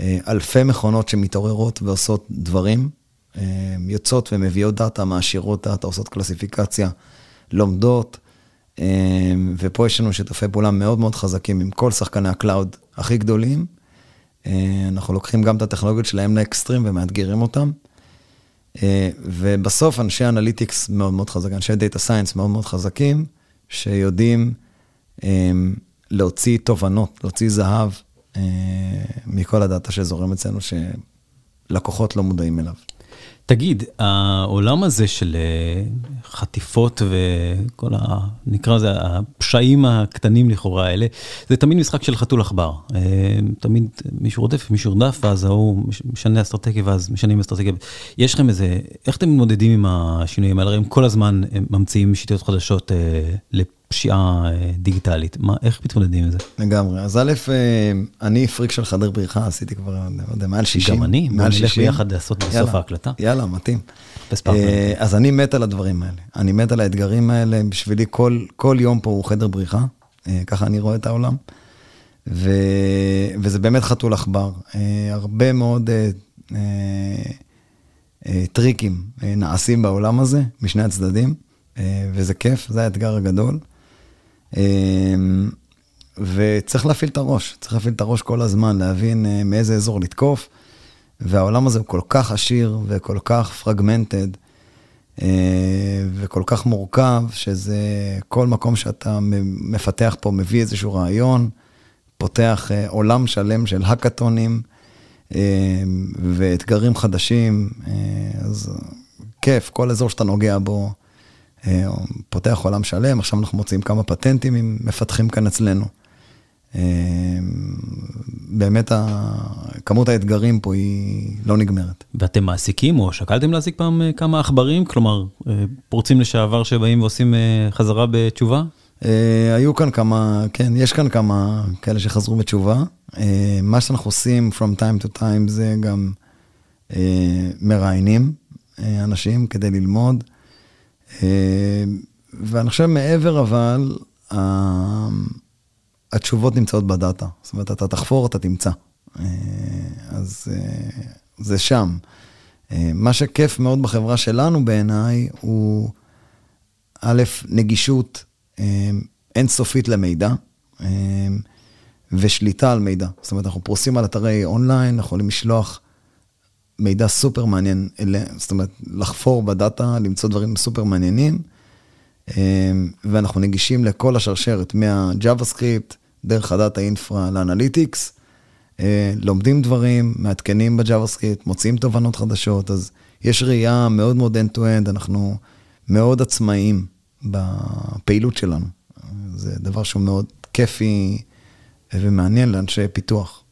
אה, 0.00 0.18
אלפי 0.28 0.62
מכונות 0.62 1.08
שמתעוררות 1.08 1.82
ועושות 1.82 2.26
דברים, 2.30 2.90
יוצאות 3.88 4.28
ומביאות 4.32 4.74
data, 4.74 5.04
מעשירות 5.04 5.66
data, 5.66 5.86
עושות 5.86 6.08
קלסיפיקציה, 6.08 6.90
לומדות, 7.52 8.18
ופה 9.58 9.86
יש 9.86 10.00
לנו 10.00 10.12
שיתופי 10.12 10.48
פעולה 10.48 10.70
מאוד 10.70 10.98
מאוד 10.98 11.14
חזקים 11.14 11.60
עם 11.60 11.70
כל 11.70 11.90
שחקני 11.90 12.28
ה 12.28 12.36
cloud 12.36 12.76
הכי 12.96 13.18
גדולים. 13.18 13.66
אנחנו 14.88 15.14
לוקחים 15.14 15.42
גם 15.42 15.56
את 15.56 15.62
הטכנולוגיות 15.62 16.06
שלהם 16.06 16.36
לאקסטרים 16.36 16.82
ומאתגרים 16.86 17.42
אותם. 17.42 17.70
ובסוף 19.18 20.00
אנשי 20.00 20.24
analytics 20.24 20.88
מאוד 20.88 21.12
מאוד 21.12 21.30
חזקים, 21.30 21.56
אנשי 21.56 21.76
data 21.76 21.98
science 21.98 22.36
מאוד 22.36 22.50
מאוד 22.50 22.64
חזקים, 22.64 23.24
שיודעים 23.68 24.54
להוציא 26.10 26.58
תובנות, 26.64 27.18
להוציא 27.22 27.48
זהב 27.48 27.90
מכל 29.26 29.62
הדאטה 29.62 29.92
שזורם 29.92 30.32
אצלנו, 30.32 30.58
שלקוחות 31.70 32.16
לא 32.16 32.22
מודעים 32.22 32.60
אליו. 32.60 32.74
תגיד, 33.46 33.82
העולם 33.98 34.82
הזה 34.82 35.06
של 35.06 35.36
אה, 35.36 35.82
חטיפות 36.24 37.02
וכל 37.02 37.94
ה... 37.94 38.18
נקרא 38.46 38.76
לזה 38.76 38.92
הפשעים 38.92 39.84
הקטנים 39.84 40.50
לכאורה 40.50 40.86
האלה, 40.86 41.06
זה 41.48 41.56
תמיד 41.56 41.78
משחק 41.78 42.02
של 42.02 42.16
חתול 42.16 42.40
עכבר. 42.40 42.72
אה, 42.94 43.00
תמיד 43.60 43.88
מישהו 44.20 44.40
רודף, 44.40 44.70
מישהו 44.70 44.90
ירדף, 44.90 45.18
ואז 45.22 45.44
ההוא 45.44 45.84
משנה 46.12 46.40
אסטרטגיה, 46.40 46.82
ואז 46.86 47.10
משנים 47.10 47.40
אסטרטגיה. 47.40 47.72
יש 48.18 48.34
לכם 48.34 48.48
איזה, 48.48 48.78
איך 49.06 49.16
אתם 49.16 49.30
מתמודדים 49.30 49.72
עם 49.72 49.86
השינויים 49.86 50.58
האלה? 50.58 50.70
הם 50.70 50.84
כל 50.84 51.04
הזמן 51.04 51.42
ממציאים 51.70 52.14
שיטות 52.14 52.42
חדשות 52.42 52.92
פשיעה 53.94 54.42
אה, 54.46 54.70
דיגיטלית. 54.78 55.36
מה, 55.40 55.54
איך 55.62 55.80
מתמודדים 55.84 56.24
עם 56.24 56.30
זה? 56.30 56.38
לגמרי. 56.58 57.00
אז 57.00 57.16
א', 57.16 57.32
אה, 57.48 57.92
אני 58.22 58.46
פריק 58.46 58.70
של 58.70 58.84
חדר 58.84 59.10
בריחה, 59.10 59.46
עשיתי 59.46 59.74
כבר, 59.74 59.92
לא 59.92 60.32
יודע, 60.32 60.46
מעל 60.46 60.64
60. 60.64 60.96
גם 60.96 61.02
אני, 61.02 61.28
מעל 61.28 61.50
60. 61.52 61.64
נלך 61.64 61.90
ביחד 61.92 62.12
לעשות 62.12 62.44
בסוף 62.44 62.74
ההקלטה. 62.74 63.12
יאללה, 63.18 63.46
מתאים. 63.46 63.80
אה, 64.48 64.92
אז 64.96 65.14
אני 65.14 65.30
מת 65.30 65.54
על 65.54 65.62
הדברים 65.62 66.02
האלה. 66.02 66.20
אני 66.36 66.52
מת 66.52 66.72
על 66.72 66.80
האתגרים 66.80 67.30
האלה. 67.30 67.62
בשבילי 67.68 68.04
כל, 68.10 68.44
כל 68.56 68.76
יום 68.80 69.00
פה 69.00 69.10
הוא 69.10 69.24
חדר 69.24 69.48
בריחה, 69.48 69.84
ככה 70.46 70.66
אני 70.66 70.80
רואה 70.80 70.94
את 70.94 71.06
העולם. 71.06 71.36
ו, 72.26 72.50
וזה 73.42 73.58
באמת 73.58 73.82
חתול 73.82 74.12
עכבר. 74.12 74.52
הרבה 75.10 75.52
מאוד 75.52 75.90
טריקים 78.52 79.02
נעשים 79.22 79.82
בעולם 79.82 80.20
הזה, 80.20 80.42
משני 80.62 80.82
הצדדים. 80.82 81.34
וזה 82.12 82.34
כיף, 82.34 82.68
זה 82.68 82.82
האתגר 82.82 83.16
הגדול. 83.16 83.58
אמ, 84.56 85.50
וצריך 86.18 86.86
להפעיל 86.86 87.10
את 87.10 87.16
הראש, 87.16 87.56
צריך 87.60 87.74
להפעיל 87.74 87.94
את 87.94 88.00
הראש 88.00 88.22
כל 88.22 88.40
הזמן, 88.40 88.78
להבין 88.78 89.26
אה, 89.26 89.44
מאיזה 89.44 89.74
אזור 89.74 90.00
לתקוף. 90.00 90.48
והעולם 91.20 91.66
הזה 91.66 91.78
הוא 91.78 91.86
כל 91.86 92.00
כך 92.08 92.32
עשיר 92.32 92.78
וכל 92.86 93.18
כך 93.24 93.52
פרגמנטד 93.52 94.28
אה, 95.22 95.28
וכל 96.14 96.42
כך 96.46 96.66
מורכב, 96.66 97.22
שזה 97.32 97.78
כל 98.28 98.46
מקום 98.46 98.76
שאתה 98.76 99.18
מפתח 99.60 100.16
פה 100.20 100.30
מביא 100.30 100.60
איזשהו 100.60 100.94
רעיון, 100.94 101.50
פותח 102.18 102.70
אה, 102.70 102.88
עולם 102.88 103.26
שלם 103.26 103.66
של 103.66 103.82
האקתונים 103.84 104.62
ואתגרים 106.18 106.96
חדשים, 106.96 107.70
אז 108.40 108.70
כיף, 109.42 109.70
כל 109.70 109.90
אזור 109.90 110.10
שאתה 110.10 110.24
נוגע 110.24 110.58
בו. 110.58 110.92
אה, 111.66 111.86
פותח 112.28 112.60
עולם 112.62 112.84
שלם, 112.84 113.18
עכשיו 113.18 113.40
אנחנו 113.40 113.58
מוצאים 113.58 113.80
כמה 113.82 114.02
פטנטים 114.02 114.54
עם 114.54 114.78
מפתחים 114.80 115.28
כאן 115.28 115.46
אצלנו. 115.46 115.84
באמת 118.48 118.92
כמות 119.86 120.08
האתגרים 120.08 120.60
פה 120.60 120.74
היא 120.74 121.36
לא 121.46 121.56
נגמרת. 121.56 122.04
ואתם 122.14 122.44
מעסיקים 122.44 122.98
או 122.98 123.12
שקלתם 123.12 123.52
להעסיק 123.52 123.76
פעם 123.76 124.02
כמה 124.16 124.40
עכברים? 124.40 124.84
כלומר, 124.84 125.24
פורצים 125.88 126.20
לשעבר 126.20 126.62
שבאים 126.62 127.00
ועושים 127.00 127.34
חזרה 127.70 128.06
בתשובה? 128.10 128.62
היו 129.56 129.74
כאן 129.74 129.90
כמה, 129.90 130.44
כן, 130.52 130.76
יש 130.76 130.92
כאן 130.92 131.08
כמה 131.08 131.64
כאלה 131.82 132.00
שחזרו 132.00 132.36
בתשובה. 132.36 132.82
מה 133.62 133.80
שאנחנו 133.80 134.08
עושים 134.08 134.50
from 134.58 134.78
time 134.78 135.04
to 135.04 135.08
time 135.18 135.48
זה 135.48 135.74
גם 135.80 136.12
מראיינים 137.60 138.32
אנשים 138.78 139.46
כדי 139.46 139.70
ללמוד. 139.70 140.24
ואני 142.32 142.70
חושב 142.70 142.86
מעבר 142.86 143.40
אבל, 143.40 143.96
התשובות 146.14 146.56
נמצאות 146.56 146.86
בדאטה. 146.86 147.26
זאת 147.42 147.52
אומרת, 147.52 147.70
אתה 147.70 147.88
תחפור, 147.88 148.26
אתה 148.26 148.38
תמצא. 148.38 148.70
אה, 149.18 149.24
אז 150.08 150.44
אה, 150.50 151.02
זה 151.38 151.58
שם. 151.58 151.96
אה, 152.72 152.90
מה 152.94 153.12
שכיף 153.12 153.58
מאוד 153.58 153.82
בחברה 153.82 154.16
שלנו 154.16 154.64
בעיניי, 154.64 155.28
הוא 155.40 155.90
א', 157.00 157.22
נגישות 157.48 158.24
אינסופית 159.36 159.88
למידע, 159.88 160.34
ושליטה 162.12 162.72
על 162.72 162.78
מידע. 162.78 163.08
זאת 163.22 163.32
אומרת, 163.32 163.46
אנחנו 163.46 163.64
פרוסים 163.64 163.98
על 163.98 164.04
אתרי 164.04 164.44
אונליין, 164.44 164.94
אנחנו 164.94 165.06
יכולים 165.06 165.28
לשלוח 165.28 165.80
מידע 166.78 167.06
סופר 167.06 167.44
מעניין, 167.44 167.88
זאת 168.36 168.50
אומרת, 168.50 168.70
לחפור 168.86 169.42
ב 169.42 169.51
data, 169.51 169.98
למצוא 169.98 170.28
דברים 170.28 170.56
סופר 170.56 170.84
מעניינים, 170.84 171.38
ואנחנו 173.04 173.40
נגישים 173.40 173.84
לכל 173.84 174.16
השרשרת, 174.16 174.74
מה-JavaScript, 174.74 175.94
דרך 176.24 176.52
ה 176.52 176.58
data 176.58 176.80
infra 176.80 177.30
ל 177.30 177.37
analytics, 177.37 178.12
אה, 178.80 179.14
לומדים 179.16 179.62
דברים, 179.62 180.14
מעדכנים 180.18 180.76
ב 180.76 180.82
JavaScript, 180.82 181.46
מוצאים 181.46 181.76
תובנות 181.76 182.16
חדשות, 182.16 182.70
אז 182.70 182.90
יש 183.22 183.42
ראייה 183.42 183.88
מאוד 183.88 184.16
מאוד 184.16 184.36
end-to-end, 184.36 184.90
אנחנו 184.90 185.36
מאוד 185.88 186.22
עצמאיים 186.22 186.86
בפעילות 187.22 188.36
שלנו. 188.36 188.66
זה 189.34 189.56
דבר 189.58 189.82
שהוא 189.82 190.02
מאוד 190.02 190.26
כיפי 190.52 191.22
ומעניין 191.94 192.52
לאנשי 192.52 192.88
פיתוח. 192.92 193.43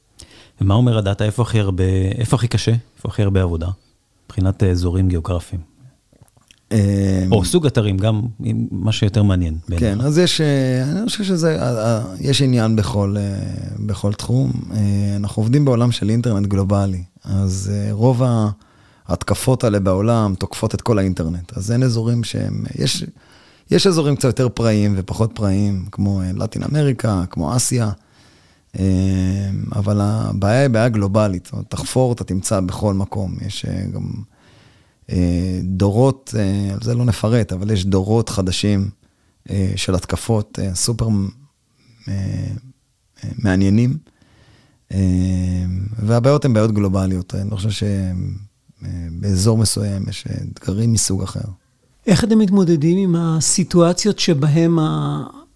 ומה 0.61 0.75
אומר 0.75 0.99
הדאטה? 0.99 1.25
איפה 1.25 1.43
הכי 1.43 1.61
הרבה, 1.61 1.85
איפה 2.19 2.37
הכי 2.37 2.49
קשה? 2.49 2.73
איפה 2.97 3.09
הכי 3.09 3.23
הרבה 3.23 3.43
עבודה? 3.43 3.69
מבחינת 4.27 4.63
אזורים 4.63 5.09
גיאוגרפיים. 5.09 5.73
או 7.33 7.45
סוג 7.45 7.67
אתרים, 7.67 7.99
גם 7.99 8.23
מה 8.71 8.93
שיותר 8.93 9.23
מעניין. 9.23 9.59
כן, 9.77 10.01
אז 10.01 10.19
יש, 10.19 10.41
אה, 10.41 10.83
אני 10.83 11.07
חושב 11.07 11.25
שזה, 11.25 11.63
אה, 11.63 11.85
אה, 11.85 12.03
יש 12.21 12.43
עניין 12.43 12.77
בכל, 12.77 13.17
בכל 13.87 14.13
תחום. 14.13 14.53
אנחנו 15.17 15.43
עובדים 15.43 15.65
בעולם 15.65 15.93
של 15.93 16.11
אינטרנט 16.11 16.47
גלובלי, 16.47 17.03
אז 17.25 17.73
רוב 17.91 18.23
ההתקפות 19.09 19.65
האלה 19.65 19.81
בעולם 19.81 20.35
תוקפות 20.39 20.75
את 20.75 20.81
כל 20.81 20.99
האינטרנט. 20.99 21.57
אז 21.57 21.73
אין 21.73 21.83
אזורים 21.83 22.25
שהם, 22.25 22.65
יש, 22.79 23.05
יש 23.71 23.87
אזורים 23.87 24.17
קצת 24.17 24.25
יותר 24.25 24.49
פראיים 24.49 24.95
ופחות 24.97 25.31
פראיים, 25.35 25.85
כמו 25.93 26.21
לטין 26.35 26.63
אמריקה, 26.63 27.23
כמו 27.31 27.57
אסיה. 27.57 27.91
אבל 29.73 30.01
הבעיה 30.01 30.61
היא 30.61 30.69
בעיה 30.69 30.89
גלובלית, 30.89 31.51
תחפור, 31.69 32.13
אתה 32.13 32.25
תמצא 32.25 32.61
בכל 32.61 32.95
מקום. 32.95 33.37
יש 33.47 33.67
גם 33.95 34.13
אה, 35.11 35.61
דורות, 35.63 36.35
אה, 36.39 36.75
על 36.75 36.79
זה 36.83 36.95
לא 36.95 37.05
נפרט, 37.05 37.53
אבל 37.53 37.71
יש 37.71 37.87
דורות 37.87 38.29
חדשים 38.29 38.91
אה, 39.51 39.73
של 39.77 39.95
התקפות 39.95 40.59
סופר 40.75 41.09
מעניינים, 43.39 43.97
והבעיות 45.99 46.45
הן 46.45 46.53
בעיות 46.53 46.73
גלובליות. 46.73 47.35
אני 47.35 47.51
לא 47.51 47.57
חושב 47.57 47.87
שבאזור 48.81 49.59
מסוים 49.59 50.09
יש 50.09 50.25
אתגרים 50.53 50.93
מסוג 50.93 51.23
אחר. 51.23 51.41
איך 52.07 52.25
אתם 52.25 52.39
מתמודדים 52.39 52.99
עם 52.99 53.17
הסיטואציות 53.17 54.19
שבהן 54.19 54.77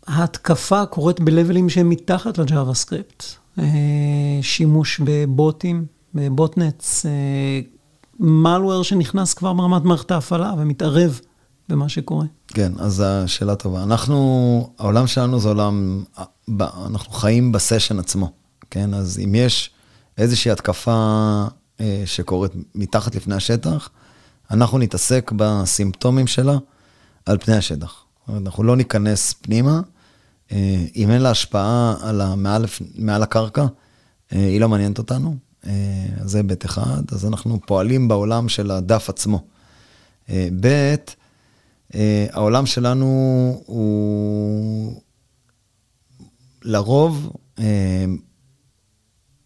ההתקפה 0.07 0.87
קורית 0.87 1.21
בלבלים 1.21 1.69
שהם 1.69 1.89
מתחת 1.89 2.39
לג'אווה-סקריפט? 2.39 3.25
שימוש 4.43 5.01
בבוטים, 5.05 5.87
בבוטנטס, 6.15 7.07
malware 8.21 8.83
שנכנס 8.83 9.35
כבר 9.35 9.53
ברמת 9.53 9.83
מערכת 9.83 10.11
ההפעלה 10.11 10.55
ומתערב 10.59 11.21
במה 11.69 11.89
שקורה. 11.89 12.27
כן, 12.49 12.73
אז 12.79 12.95
זו 12.95 13.05
שאלה 13.27 13.55
טובה. 13.57 13.83
אנחנו, 13.83 14.71
העולם 14.79 15.07
שלנו 15.07 15.41
זה 15.41 15.49
עולם, 15.49 16.05
אנחנו 16.87 17.13
חיים 17.13 17.53
בסשן 17.53 17.99
עצמו, 17.99 18.33
כן? 18.71 18.95
אז 18.95 19.19
אם 19.25 19.35
יש 19.35 19.71
איזושהי 20.19 20.51
התקפה 20.51 21.45
אה, 21.81 22.03
שקורית 22.07 22.53
מתחת 22.75 23.15
לפני 23.15 23.35
השטח, 23.35 23.89
אנחנו 24.51 24.79
נתעסק 24.79 25.33
בסימפטומים 25.37 26.27
שלה 26.27 26.57
על 27.27 27.39
פני 27.39 27.57
השטח. 27.57 27.95
אנחנו 28.29 28.65
לא 28.65 28.77
ניכנס 28.77 29.33
פנימה. 29.33 29.81
אה, 30.53 30.85
אם 30.97 31.11
אין 31.11 31.23
לה 31.23 31.31
השפעה 31.31 31.97
על 32.03 32.21
המעל, 32.21 32.65
מעל 32.95 33.23
הקרקע, 33.23 33.67
אה, 34.33 34.47
היא 34.47 34.61
לא 34.61 34.69
מעניינת 34.69 34.99
אותנו. 34.99 35.37
אה, 35.67 36.07
זה 36.25 36.39
היבט 36.39 36.65
אחד, 36.65 37.03
אז 37.13 37.27
אנחנו 37.27 37.59
פועלים 37.67 38.09
בעולם 38.09 38.49
של 38.49 38.71
הדף 38.71 39.09
עצמו. 39.09 39.45
ב', 40.61 40.95
העולם 42.33 42.67
שלנו 42.67 43.07
הוא 43.67 45.01
לרוב, 46.63 47.33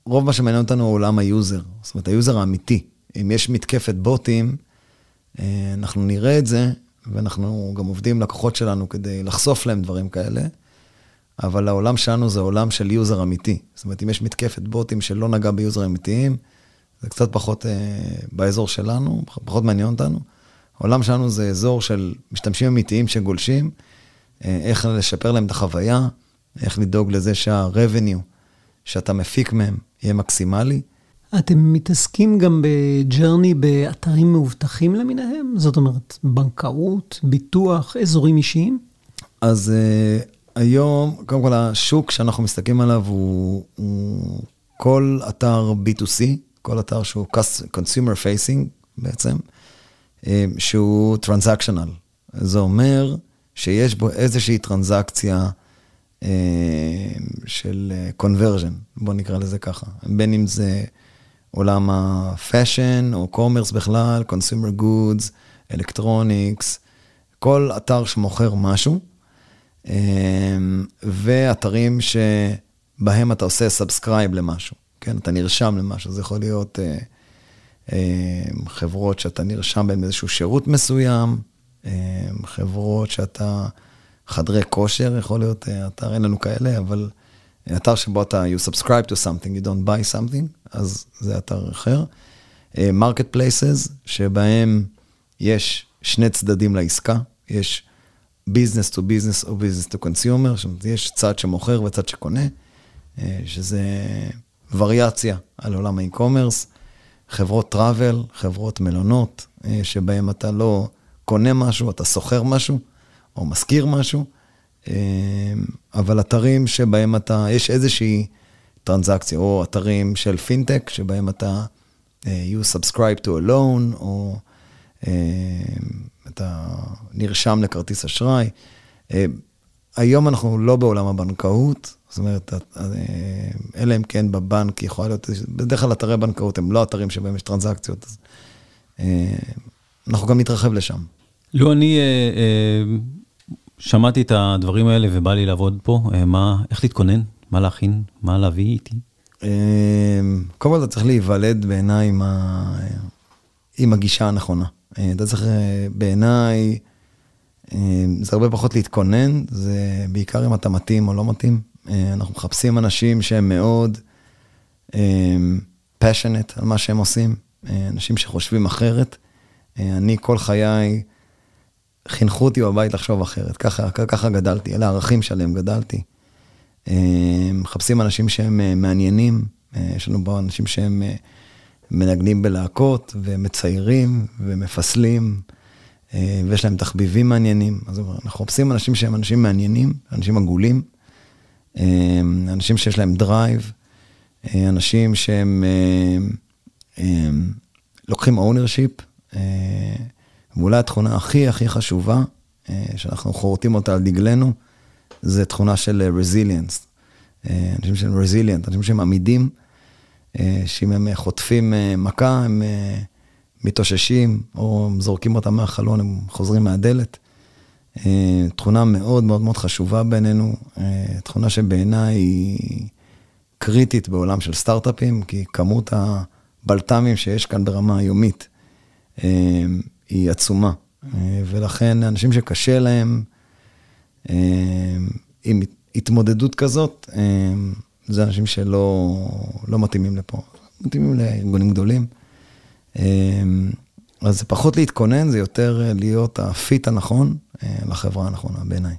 רוב 0.06 0.24
מה 0.24 0.32
שמעניין 0.32 0.62
אותנו 0.62 0.84
הוא 0.84 0.92
עולם 0.92 1.18
ה 1.18 1.25
user, 1.25 1.60
זאת 1.82 1.94
אומרת, 1.94 2.08
ה 2.08 2.14
user 2.14 2.38
האמיתי. 2.38 2.86
אם 3.20 3.30
יש 3.30 3.48
מתקפת 3.48 3.94
בוטים, 3.94 4.56
אנחנו 5.74 6.06
נראה 6.06 6.38
את 6.38 6.46
זה, 6.46 6.72
ואנחנו 7.06 7.74
גם 7.76 7.86
עובדים 7.86 8.16
עם 8.16 8.22
לקוחות 8.22 8.56
שלנו 8.56 8.88
כדי 8.88 9.22
לחשוף 9.22 9.66
להם 9.66 9.82
דברים 9.82 10.08
כאלה. 10.08 10.42
אבל 11.42 11.68
העולם 11.68 11.96
שלנו 11.96 12.28
זה 12.28 12.40
עולם 12.40 12.70
של 12.70 12.90
user 12.90 13.22
אמיתי. 13.22 13.58
זאת 13.74 13.84
אומרת, 13.84 14.02
אם 14.02 14.10
יש 14.10 14.22
מתקפת 14.22 14.62
בוטים 14.62 15.00
שלא 15.00 15.28
נגע 15.28 15.50
ב 15.50 15.57
user 15.57 15.84
אמיתיים, 15.84 16.36
זה 17.00 17.08
קצת 17.08 17.32
פחות 17.32 17.66
אה, 17.66 17.72
באזור 18.32 18.68
שלנו, 18.68 19.22
פחות 19.44 19.64
מעניין 19.64 19.88
אותנו. 19.88 20.20
העולם 20.80 21.02
שלנו 21.02 21.30
זה 21.30 21.48
אזור 21.48 21.82
של 21.82 22.14
משתמשים 22.32 22.66
אמיתיים 22.68 23.08
שגולשים, 23.08 23.70
אה, 24.44 24.60
איך 24.62 24.86
לשפר 24.86 25.32
להם 25.32 25.46
את 25.46 25.50
החוויה, 25.50 26.08
איך 26.62 26.78
לדאוג 26.78 27.12
לזה 27.12 27.34
שה-revenue 27.34 28.18
שאתה 28.84 29.12
מפיק 29.12 29.52
מהם 29.52 29.76
יהיה 30.02 30.14
מקסימלי. 30.14 30.82
אתם 31.38 31.72
מתעסקים 31.72 32.38
גם 32.38 32.62
בג'רני 32.64 33.54
באתרים 33.54 34.32
מאובטחים 34.32 34.94
למיניהם? 34.94 35.54
זאת 35.56 35.76
אומרת, 35.76 36.18
בנקאות, 36.24 37.20
ביטוח, 37.22 37.96
אזורים 37.96 38.36
אישיים? 38.36 38.78
אז 39.40 39.72
אה, 39.76 40.18
היום, 40.54 41.22
קודם 41.26 41.42
כל, 41.42 41.52
השוק 41.52 42.10
שאנחנו 42.10 42.42
מסתכלים 42.42 42.80
עליו 42.80 43.04
הוא, 43.06 43.64
הוא 43.74 44.42
כל 44.76 45.20
אתר 45.28 45.72
B2C, 45.86 46.24
כל 46.62 46.80
אתר 46.80 47.02
שהוא 47.02 47.26
consumer 47.76 48.14
facing 48.22 48.64
בעצם, 48.98 49.36
אה, 50.26 50.44
שהוא 50.58 51.16
transactional. 51.16 51.88
זה 52.32 52.58
אומר 52.58 53.16
שיש 53.54 53.94
בו 53.94 54.10
איזושהי 54.10 54.58
טרנזקציה 54.58 55.50
אה, 56.22 56.28
של 57.46 57.92
conversion, 58.22 58.72
בוא 58.96 59.14
נקרא 59.14 59.38
לזה 59.38 59.58
ככה. 59.58 59.86
בין 60.02 60.34
אם 60.34 60.46
זה 60.46 60.84
עולם 61.50 61.90
ה 61.90 62.05
fashion 62.05 63.10
או 63.14 63.28
commerce 63.28 63.70
בכלל, 63.70 64.24
consumer 64.28 64.80
goods, 64.80 65.30
electronics, 65.72 66.78
כל 67.38 67.70
אתר 67.76 68.04
שמוכר 68.04 68.54
משהו. 68.54 69.09
אמ, 69.88 70.86
ואתרים 71.02 71.98
שבהם 72.00 73.32
אתה 73.32 73.44
עושה 73.44 73.68
subscribe 73.68 74.34
למשהו, 74.34 74.76
כן? 75.00 75.18
אתה 75.18 75.30
נרשם 75.30 75.76
למשהו, 75.78 76.12
זה 76.12 76.20
יכול 76.20 76.40
להיות 76.40 76.78
אה, 76.78 76.98
אה, 77.92 78.42
חברות 78.66 79.18
שאתה 79.18 79.42
נרשם 79.42 79.86
בהן 79.86 80.04
איזשהו 80.04 80.28
שירות 80.28 80.66
מסוים, 80.66 81.38
אה, 81.84 82.28
חברות 82.44 83.10
שאתה, 83.10 83.68
חדרי 84.26 84.62
כושר 84.68 85.16
יכול 85.18 85.40
להיות 85.40 85.68
אתר, 85.86 86.14
אין 86.14 86.22
לנו 86.22 86.40
כאלה, 86.40 86.78
אבל 86.78 87.10
אתר 87.76 87.94
שבו 87.94 88.22
אתה, 88.22 88.44
you 88.44 88.70
subscribe 88.70 89.06
to 89.08 89.14
something, 89.24 89.62
you 89.62 89.64
don't 89.64 89.86
buy 89.86 90.14
something, 90.14 90.70
אז 90.70 91.04
זה 91.20 91.38
אתר 91.38 91.70
אחר. 91.70 92.04
Marketplaces, 92.78 93.88
שבהם 94.04 94.84
יש 95.40 95.86
שני 96.02 96.30
צדדים 96.30 96.76
לעסקה, 96.76 97.16
יש 97.48 97.82
business 98.52 98.90
to 98.90 99.02
business 99.02 99.44
או 99.44 99.56
business 99.56 99.86
to 99.86 99.98
consumer, 99.98 100.54
יש 100.84 101.10
צד 101.14 101.38
שמוכר 101.38 101.82
וצד 101.82 102.08
שקונה, 102.08 102.46
אה, 103.18 103.40
שזה 103.46 103.82
וריאציה 104.76 105.36
על 105.58 105.74
עולם 105.74 105.98
ה 105.98 106.04
e-commerce, 106.04 106.66
חברות 107.28 107.70
travel, 107.70 108.22
חברות 108.34 108.80
מלונות, 108.80 109.46
אה, 109.64 109.80
שבהם 109.82 110.30
אתה 110.30 110.50
לא 110.50 110.88
קונה 111.24 111.52
משהו, 111.52 111.90
אתה 111.90 112.04
שוכר 112.04 112.42
משהו, 112.42 112.78
או 113.36 113.46
משכיר 113.46 113.86
משהו, 113.86 114.24
אבל 115.94 116.20
אתרים 116.20 116.66
שבהם 116.66 117.16
אתה, 117.16 117.46
יש 117.50 117.70
איזושהי 117.70 118.26
טרנזקציה, 118.84 119.38
או 119.38 119.64
אתרים 119.64 120.16
של 120.16 120.36
פינטק, 120.36 120.90
שבהם 120.90 121.28
אתה, 121.28 121.64
you 122.24 122.64
subscribe 122.74 123.20
to 123.22 123.28
a 123.28 123.48
loan, 123.48 123.96
או 124.00 124.36
אתה 126.34 126.66
נרשם 127.14 127.62
לכרטיס 127.62 128.04
אשראי. 128.04 128.50
היום 129.96 130.28
אנחנו 130.28 130.58
לא 130.58 130.76
בעולם 130.76 131.06
הבנקאות, 131.06 131.94
זאת 132.08 132.18
אומרת, 132.18 132.52
אלא 133.76 133.96
אם 133.96 134.02
כן 134.02 134.32
בבנק 134.32 134.82
יכול 134.82 135.08
להיות, 135.08 135.30
בדרך 135.48 135.80
כלל 135.80 135.92
אתרי 135.92 136.16
בנקאות 136.16 136.58
הם 136.58 136.72
לא 136.72 136.82
אתרים 136.82 137.10
שבהם 137.10 137.36
יש 137.36 137.42
טרנזקציות, 137.42 138.06
אז 138.08 138.18
אנחנו 140.08 140.26
גם 140.26 140.40
נתרחב 140.40 140.72
לשם. 140.72 140.98
לו, 141.54 141.72
אני 141.72 141.98
שמעתי 143.78 144.22
את 144.22 144.32
הדברים 144.34 144.86
האלה 144.86 145.08
ובא 145.12 145.34
לי 145.34 145.46
לעבוד 145.46 145.78
פה, 145.82 146.02
מה, 146.26 146.62
איך 146.70 146.84
להתכונן? 146.84 147.22
מה 147.50 147.60
להכין? 147.60 148.02
מה 148.22 148.38
להביא 148.38 148.66
איתי? 148.66 148.94
קודם 150.58 150.74
כל 150.74 150.78
אתה 150.78 150.86
צריך 150.86 151.06
להיוולד 151.06 151.66
בעיניי 151.66 152.08
עם, 152.08 152.22
ה... 152.22 152.78
עם 153.78 153.92
הגישה 153.92 154.28
הנכונה. 154.28 154.64
אתה 154.92 155.26
צריך 155.26 155.44
בעיניי, 155.94 156.78
זה 158.22 158.30
הרבה 158.32 158.50
פחות 158.50 158.74
להתכונן, 158.74 159.44
זה 159.50 160.06
בעיקר 160.12 160.46
אם 160.46 160.54
אתה 160.54 160.68
מתאים 160.68 161.08
או 161.08 161.14
לא 161.14 161.24
מתאים. 161.24 161.60
אנחנו 161.88 162.34
מחפשים 162.36 162.78
אנשים 162.78 163.22
שהם 163.22 163.48
מאוד 163.48 163.98
passionate 166.04 166.52
על 166.56 166.64
מה 166.64 166.78
שהם 166.78 166.96
עושים, 166.96 167.36
אנשים 167.70 168.16
שחושבים 168.16 168.66
אחרת. 168.66 169.16
אני 169.78 170.16
כל 170.20 170.38
חיי, 170.38 171.02
חינכו 172.08 172.44
אותי 172.44 172.62
בבית 172.62 172.94
לחשוב 172.94 173.20
אחרת, 173.22 173.56
ככה, 173.56 173.90
ככה 173.90 174.28
גדלתי, 174.28 174.74
אלה 174.74 174.86
הערכים 174.86 175.22
שעליהם 175.22 175.54
גדלתי. 175.54 176.02
מחפשים 177.54 178.00
אנשים 178.00 178.28
שהם 178.28 178.80
מעניינים, 178.82 179.44
יש 179.76 180.08
לנו 180.08 180.24
פה 180.24 180.38
אנשים 180.38 180.66
שהם 180.66 181.02
מנגנים 181.90 182.42
בלהקות 182.42 183.14
ומציירים 183.22 184.26
ומפסלים, 184.40 185.40
ויש 186.48 186.64
להם 186.64 186.76
תחביבים 186.76 187.28
מעניינים. 187.28 187.80
אז 187.86 187.98
אנחנו 187.98 188.14
מחפשים 188.24 188.72
אנשים 188.72 188.94
שהם 188.94 189.14
אנשים 189.14 189.42
מעניינים, 189.42 189.92
אנשים 190.12 190.36
עגולים, 190.36 190.82
אנשים 192.48 192.76
שיש 192.76 192.98
להם 192.98 193.14
drive, 193.14 193.72
אנשים 194.54 195.14
שהם 195.14 195.64
לוקחים 198.08 198.38
ownership, 198.38 198.90
ואולי 200.56 200.76
התכונה 200.76 201.16
הכי 201.16 201.48
הכי 201.48 201.68
חשובה, 201.68 202.22
שאנחנו 202.96 203.32
חורטים 203.32 203.74
אותה 203.74 203.94
על 203.94 204.02
דגלנו, 204.02 204.52
זה 205.22 205.44
תכונה 205.44 205.76
של 205.76 206.12
רזיליאנס. 206.18 206.86
אנשים 207.50 207.94
שהם 207.96 208.18
רזיליאנט, 208.18 208.68
אנשים 208.68 208.82
שהם 208.82 209.00
עמידים, 209.00 209.48
שאם 210.66 210.92
הם 210.92 211.08
חוטפים 211.14 211.74
מכה, 211.98 212.42
הם 212.44 212.62
מתאוששים, 213.64 214.42
או 214.54 214.90
זורקים 214.98 215.34
אותם 215.34 215.54
מהחלון, 215.54 216.00
הם 216.00 216.20
חוזרים 216.28 216.64
מהדלת. 216.64 217.18
תכונה 218.56 218.84
מאוד 218.84 219.24
מאוד 219.24 219.40
מאוד 219.40 219.56
חשובה 219.56 220.02
בעינינו, 220.02 220.56
תכונה 221.24 221.50
שבעיניי 221.50 222.14
היא 222.14 222.88
קריטית 223.58 224.08
בעולם 224.08 224.40
של 224.40 224.52
סטארט-אפים, 224.52 225.22
כי 225.22 225.44
כמות 225.52 225.92
הבלת"מים 225.92 227.16
שיש 227.16 227.46
כאן 227.46 227.64
ברמה 227.64 227.98
היומית 227.98 228.48
היא 230.08 230.30
עצומה. 230.30 230.72
ולכן 231.44 232.02
אנשים 232.02 232.32
שקשה 232.32 232.78
להם 232.78 233.22
עם 235.44 235.60
התמודדות 235.94 236.54
כזאת, 236.54 237.10
זה 238.08 238.24
אנשים 238.24 238.46
שלא 238.46 239.16
לא 239.68 239.78
מתאימים 239.78 240.16
לפה, 240.16 240.38
מתאימים 240.80 241.14
לארגונים 241.14 241.70
גדולים. 241.70 242.06
אז 244.20 244.38
זה 244.38 244.44
פחות 244.44 244.76
להתכונן, 244.76 245.30
זה 245.30 245.38
יותר 245.38 245.92
להיות 245.94 246.38
הפיט 246.38 246.88
הנכון 246.88 247.36
לחברה 247.88 248.26
הנכונה 248.26 248.58
בעיניי. 248.64 248.94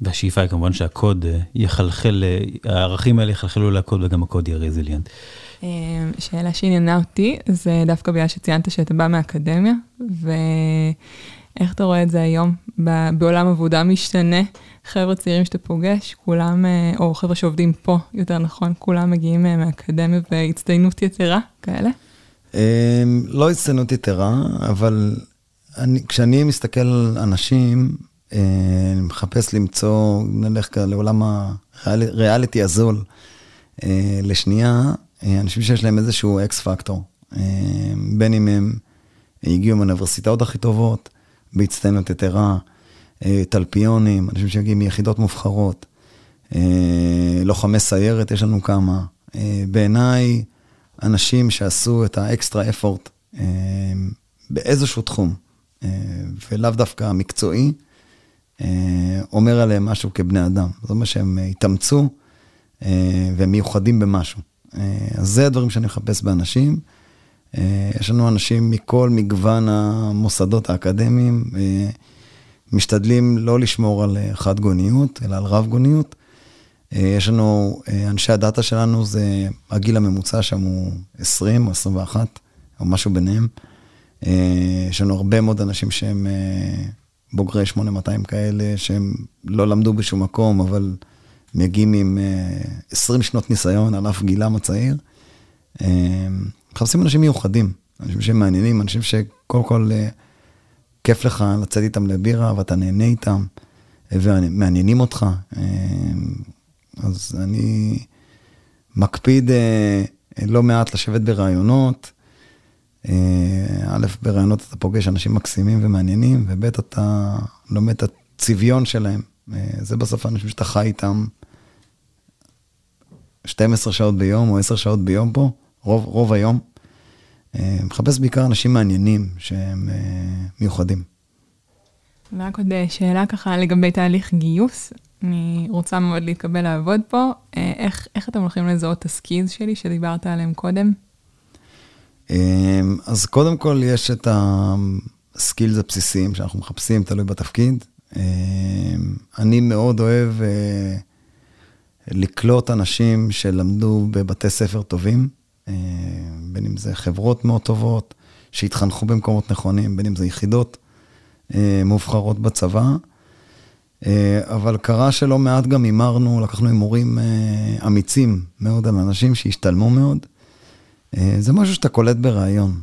והשאיפה 0.00 0.40
היא 0.40 0.50
כמובן 0.50 0.72
שהקוד 0.72 1.24
יחלחל, 1.54 2.24
הערכים 2.64 3.18
האלה 3.18 3.32
יחלחלו 3.32 3.70
לקוד 3.70 4.02
וגם 4.04 4.22
הקוד 4.22 4.48
יהיה 4.48 4.58
רזיליאנט. 4.58 5.08
שאלה 6.18 6.54
שעניינה 6.54 6.96
אותי, 6.96 7.38
זה 7.48 7.84
דווקא 7.86 8.12
בגלל 8.12 8.28
שציינת 8.28 8.70
שאתה 8.70 8.94
בא 8.94 9.08
מהאקדמיה, 9.08 9.72
ואיך 11.56 11.72
אתה 11.72 11.84
רואה 11.84 12.02
את 12.02 12.10
זה 12.10 12.22
היום 12.22 12.54
בעולם 13.18 13.46
עבודה 13.46 13.84
משתנה? 13.84 14.40
חבר'ה 14.84 15.14
צעירים 15.14 15.44
שאתה 15.44 15.58
פוגש, 15.58 16.14
כולם, 16.24 16.64
או 16.98 17.14
חבר'ה 17.14 17.34
שעובדים 17.34 17.72
פה, 17.72 17.98
יותר 18.14 18.38
נכון, 18.38 18.72
כולם 18.78 19.10
מגיעים 19.10 19.42
מהאקדמיה 19.42 20.20
והצטיינות 20.30 21.02
יתרה, 21.02 21.40
כאלה? 21.62 21.90
לא 23.26 23.50
הצטיינות 23.50 23.92
יתרה, 23.92 24.42
אבל 24.68 25.16
אני, 25.78 26.06
כשאני 26.06 26.44
מסתכל 26.44 26.80
על 26.80 27.18
אנשים, 27.18 27.96
אני 28.32 29.00
מחפש 29.00 29.54
למצוא, 29.54 30.22
נלך 30.26 30.68
לעולם 30.76 31.22
הריאליטי 31.84 32.62
הזול 32.62 33.04
לשנייה, 34.22 34.82
אנשים 35.22 35.62
שיש 35.62 35.84
להם 35.84 35.98
איזשהו 35.98 36.40
אקס 36.44 36.60
פקטור, 36.60 37.02
בין 38.18 38.34
אם 38.34 38.48
הם 38.48 38.72
הגיעו 39.44 39.76
מהאוניברסיטאות 39.76 40.42
הכי 40.42 40.58
טובות, 40.58 41.08
בהצטיינות 41.54 42.10
יתרה, 42.10 42.58
תלפיונים, 43.48 44.30
אנשים 44.30 44.48
שמגיעים 44.48 44.78
מיחידות 44.78 45.18
מובחרות, 45.18 45.86
לוחמי 47.44 47.80
סיירת, 47.80 48.30
יש 48.30 48.42
לנו 48.42 48.62
כמה. 48.62 49.04
בעיניי, 49.68 50.44
אנשים 51.02 51.50
שעשו 51.50 52.04
את 52.04 52.18
האקסטרה 52.18 52.68
אפורט 52.68 53.08
באיזשהו 54.50 55.02
תחום, 55.02 55.34
ולאו 56.52 56.70
דווקא 56.70 57.12
מקצועי, 57.12 57.72
אומר 59.32 59.60
עליהם 59.60 59.84
משהו 59.84 60.14
כבני 60.14 60.46
אדם. 60.46 60.68
זאת 60.80 60.90
אומרת 60.90 61.06
שהם 61.06 61.38
התאמצו 61.50 62.08
והם 63.36 63.52
מיוחדים 63.52 63.98
במשהו. 63.98 64.40
אז 65.14 65.28
זה 65.28 65.46
הדברים 65.46 65.70
שאני 65.70 65.86
מחפש 65.86 66.22
באנשים. 66.22 66.78
יש 68.00 68.10
לנו 68.10 68.28
אנשים 68.28 68.70
מכל 68.70 69.10
מגוון 69.10 69.68
המוסדות 69.68 70.70
האקדמיים, 70.70 71.44
משתדלים 72.72 73.38
לא 73.38 73.60
לשמור 73.60 74.04
על 74.04 74.16
חד 74.32 74.60
גוניות, 74.60 75.20
אלא 75.24 75.36
על 75.36 75.44
רב 75.44 75.66
גוניות. 75.66 76.14
יש 76.92 77.28
לנו, 77.28 77.80
אנשי 78.06 78.32
הדאטה 78.32 78.62
שלנו, 78.62 79.04
זה 79.04 79.48
הגיל 79.70 79.96
הממוצע 79.96 80.42
שם 80.42 80.60
הוא 80.60 80.92
20 81.18 81.66
או 81.66 81.70
21, 81.70 82.38
או 82.80 82.84
משהו 82.84 83.10
ביניהם. 83.12 83.48
יש 84.90 85.00
לנו 85.00 85.14
הרבה 85.14 85.40
מאוד 85.40 85.60
אנשים 85.60 85.90
שהם 85.90 86.26
בוגרי 87.32 87.66
8200 87.66 88.24
כאלה, 88.24 88.76
שהם 88.76 89.14
לא 89.44 89.68
למדו 89.68 89.92
בשום 89.92 90.22
מקום, 90.22 90.60
אבל 90.60 90.96
מגיעים 91.54 91.92
עם 91.92 92.18
20 92.90 93.22
שנות 93.22 93.50
ניסיון 93.50 93.94
על 93.94 94.08
אף 94.08 94.22
גילם 94.22 94.56
הצעיר. 94.56 94.96
מחפשים 96.76 97.02
אנשים 97.02 97.20
מיוחדים, 97.20 97.72
אנשים 98.00 98.20
שמעניינים, 98.20 98.80
אנשים 98.80 99.02
שקודם 99.02 99.64
כל 99.64 99.90
כיף 101.04 101.24
לך 101.24 101.44
לצאת 101.62 101.82
איתם 101.82 102.06
לבירה 102.06 102.54
ואתה 102.56 102.76
נהנה 102.76 103.04
איתם, 103.04 103.44
ומעניינים 104.12 105.00
אותך. 105.00 105.26
אז 106.96 107.36
אני 107.42 107.98
מקפיד 108.96 109.50
לא 110.46 110.62
מעט 110.62 110.94
לשבת 110.94 111.20
ברעיונות. 111.20 112.12
א', 113.86 114.06
ברעיונות 114.22 114.64
אתה 114.68 114.76
פוגש 114.76 115.08
אנשים 115.08 115.34
מקסימים 115.34 115.78
ומעניינים, 115.82 116.44
וב', 116.48 116.64
אתה 116.64 117.36
לומד 117.70 117.94
את 117.94 118.12
הצביון 118.36 118.84
שלהם. 118.84 119.22
זה 119.80 119.96
בסוף 119.96 120.26
האנשים 120.26 120.48
שאתה 120.48 120.64
חי 120.64 120.86
איתם 120.86 121.26
12 123.44 123.92
שעות 123.92 124.18
ביום 124.18 124.48
או 124.48 124.58
10 124.58 124.76
שעות 124.76 125.04
ביום 125.04 125.32
פה, 125.32 125.50
רוב, 125.84 126.04
רוב 126.04 126.32
היום. 126.32 126.58
מחפש 127.60 128.18
בעיקר 128.18 128.46
אנשים 128.46 128.72
מעניינים 128.72 129.28
שהם 129.38 129.88
מיוחדים. 130.60 131.02
ורק 132.38 132.58
עוד 132.58 132.66
שאלה 132.88 133.26
ככה 133.26 133.56
לגבי 133.56 133.90
תהליך 133.90 134.34
גיוס. 134.34 134.92
אני 135.22 135.66
רוצה 135.70 136.00
מאוד 136.00 136.22
להתקבל 136.22 136.62
לעבוד 136.62 137.00
פה. 137.08 137.30
איך, 137.56 138.08
איך 138.14 138.28
אתם 138.28 138.40
הולכים 138.40 138.66
לזהות 138.66 138.98
את 138.98 139.04
הסקיז 139.04 139.50
שלי 139.50 139.76
שדיברת 139.76 140.26
עליהם 140.26 140.54
קודם? 140.54 140.92
אז 143.06 143.26
קודם 143.30 143.56
כל 143.56 143.80
יש 143.84 144.10
את 144.10 144.28
הסקילס 145.34 145.78
הבסיסיים 145.78 146.34
שאנחנו 146.34 146.58
מחפשים, 146.58 147.02
תלוי 147.02 147.24
בתפקיד. 147.24 147.84
אני 149.38 149.60
מאוד 149.60 150.00
אוהב 150.00 150.34
לקלוט 152.08 152.70
אנשים 152.70 153.30
שלמדו 153.30 154.08
בבתי 154.10 154.50
ספר 154.50 154.82
טובים, 154.82 155.28
בין 156.52 156.66
אם 156.66 156.76
זה 156.76 156.94
חברות 156.94 157.44
מאוד 157.44 157.60
טובות, 157.60 158.14
שהתחנכו 158.52 159.06
במקומות 159.06 159.50
נכונים, 159.50 159.96
בין 159.96 160.06
אם 160.06 160.16
זה 160.16 160.26
יחידות 160.26 160.76
מובחרות 161.84 162.38
בצבא. 162.38 162.96
אה, 164.06 164.40
אבל 164.46 164.76
קרה 164.76 165.12
שלא 165.12 165.38
מעט 165.38 165.66
גם 165.66 165.84
הימרנו, 165.84 166.40
לקחנו 166.40 166.68
הימורים 166.68 167.18
אה, 167.18 167.86
אמיצים 167.86 168.44
מאוד 168.60 168.86
על 168.86 168.94
אנשים 168.94 169.34
שהשתלמו 169.34 169.90
מאוד. 169.90 170.26
אה, 171.16 171.36
זה 171.38 171.52
משהו 171.52 171.74
שאתה 171.74 171.88
קולט 171.88 172.16
בריאיון, 172.16 172.80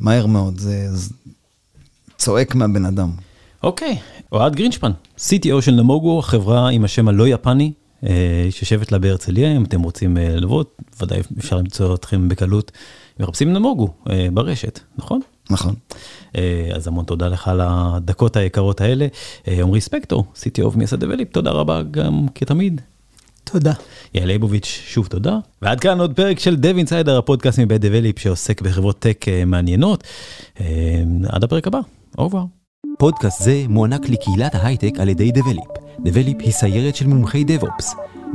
מהר 0.00 0.26
מאוד, 0.26 0.58
זה 0.58 0.88
צועק 2.16 2.54
מהבן 2.54 2.84
אדם. 2.84 3.10
אוקיי, 3.62 3.98
אוהד 4.32 4.56
גרינשפן, 4.56 4.90
CTO 5.18 5.60
של 5.60 5.72
נמוגו, 5.72 6.22
חברה 6.22 6.68
עם 6.68 6.84
השם 6.84 7.08
הלא 7.08 7.28
יפני, 7.28 7.72
שיושבת 8.50 8.92
לה 8.92 8.98
בהרצליה, 8.98 9.56
אם 9.56 9.64
אתם 9.64 9.82
רוצים 9.82 10.16
לבוא, 10.16 10.64
ודאי 11.02 11.20
אפשר 11.38 11.56
למצוא 11.56 11.94
אתכם 11.94 12.28
בקלות. 12.28 12.72
מחפשים 13.20 13.52
נמוגו 13.52 13.88
ברשת, 14.32 14.80
נכון? 14.98 15.20
נכון. 15.50 15.74
אה, 16.36 16.68
אז 16.74 16.88
המון 16.88 17.04
תודה 17.04 17.28
לך 17.28 17.48
על 17.48 17.60
הדקות 17.64 18.36
היקרות 18.36 18.80
האלה. 18.80 19.06
אה, 19.48 19.62
עמרי 19.62 19.80
ספקטור, 19.80 20.24
CTO 20.34 20.76
מייסד 20.76 21.00
Develeap, 21.00 21.32
תודה 21.32 21.50
רבה 21.50 21.82
גם 21.90 22.26
כתמיד. 22.34 22.80
תודה. 23.44 23.72
יעל 24.14 24.28
ליבוביץ', 24.28 24.82
שוב 24.86 25.06
תודה. 25.06 25.38
ועד 25.62 25.80
כאן 25.80 26.00
עוד 26.00 26.16
פרק 26.16 26.38
של 26.38 26.54
Dev 26.54 26.88
Insider, 26.88 27.10
הפודקאסט 27.10 27.58
מבית 27.58 27.80
Develeap 27.80 28.18
שעוסק 28.18 28.62
בחברות 28.62 28.98
tech 28.98 29.24
אה, 29.28 29.44
מעניינות. 29.44 30.04
עד 31.28 31.44
הפרק 31.44 31.66
הבא, 31.66 31.80
over. 32.18 32.42
פודקאסט 33.02 33.42
זה 33.42 33.64
מוענק 33.68 34.08
לקהילת 34.08 34.54
ההייטק 34.54 35.00
על 35.00 35.08
ידי 35.08 35.32
Develeap. 35.32 35.64
Develeap 36.00 36.36
היא 36.40 36.52
סיירת 36.52 36.96
של 36.96 37.06
מומחי 37.06 37.44
DevOps. 37.44 37.84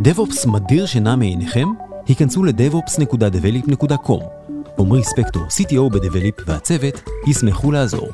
DevOps 0.04 0.48
מדיר 0.48 0.86
שינה 0.86 1.16
מעיניכם? 1.16 1.68
היכנסו 2.08 2.44
ל- 2.44 2.61
devops.develeap.com 2.61 4.24
עמרי 4.80 5.04
ספקטור, 5.04 5.44
CTO 5.44 5.90
בדבליפ 5.92 6.36
והצוות, 6.46 7.02
ישמחו 7.28 7.72
לעזור. 7.72 8.08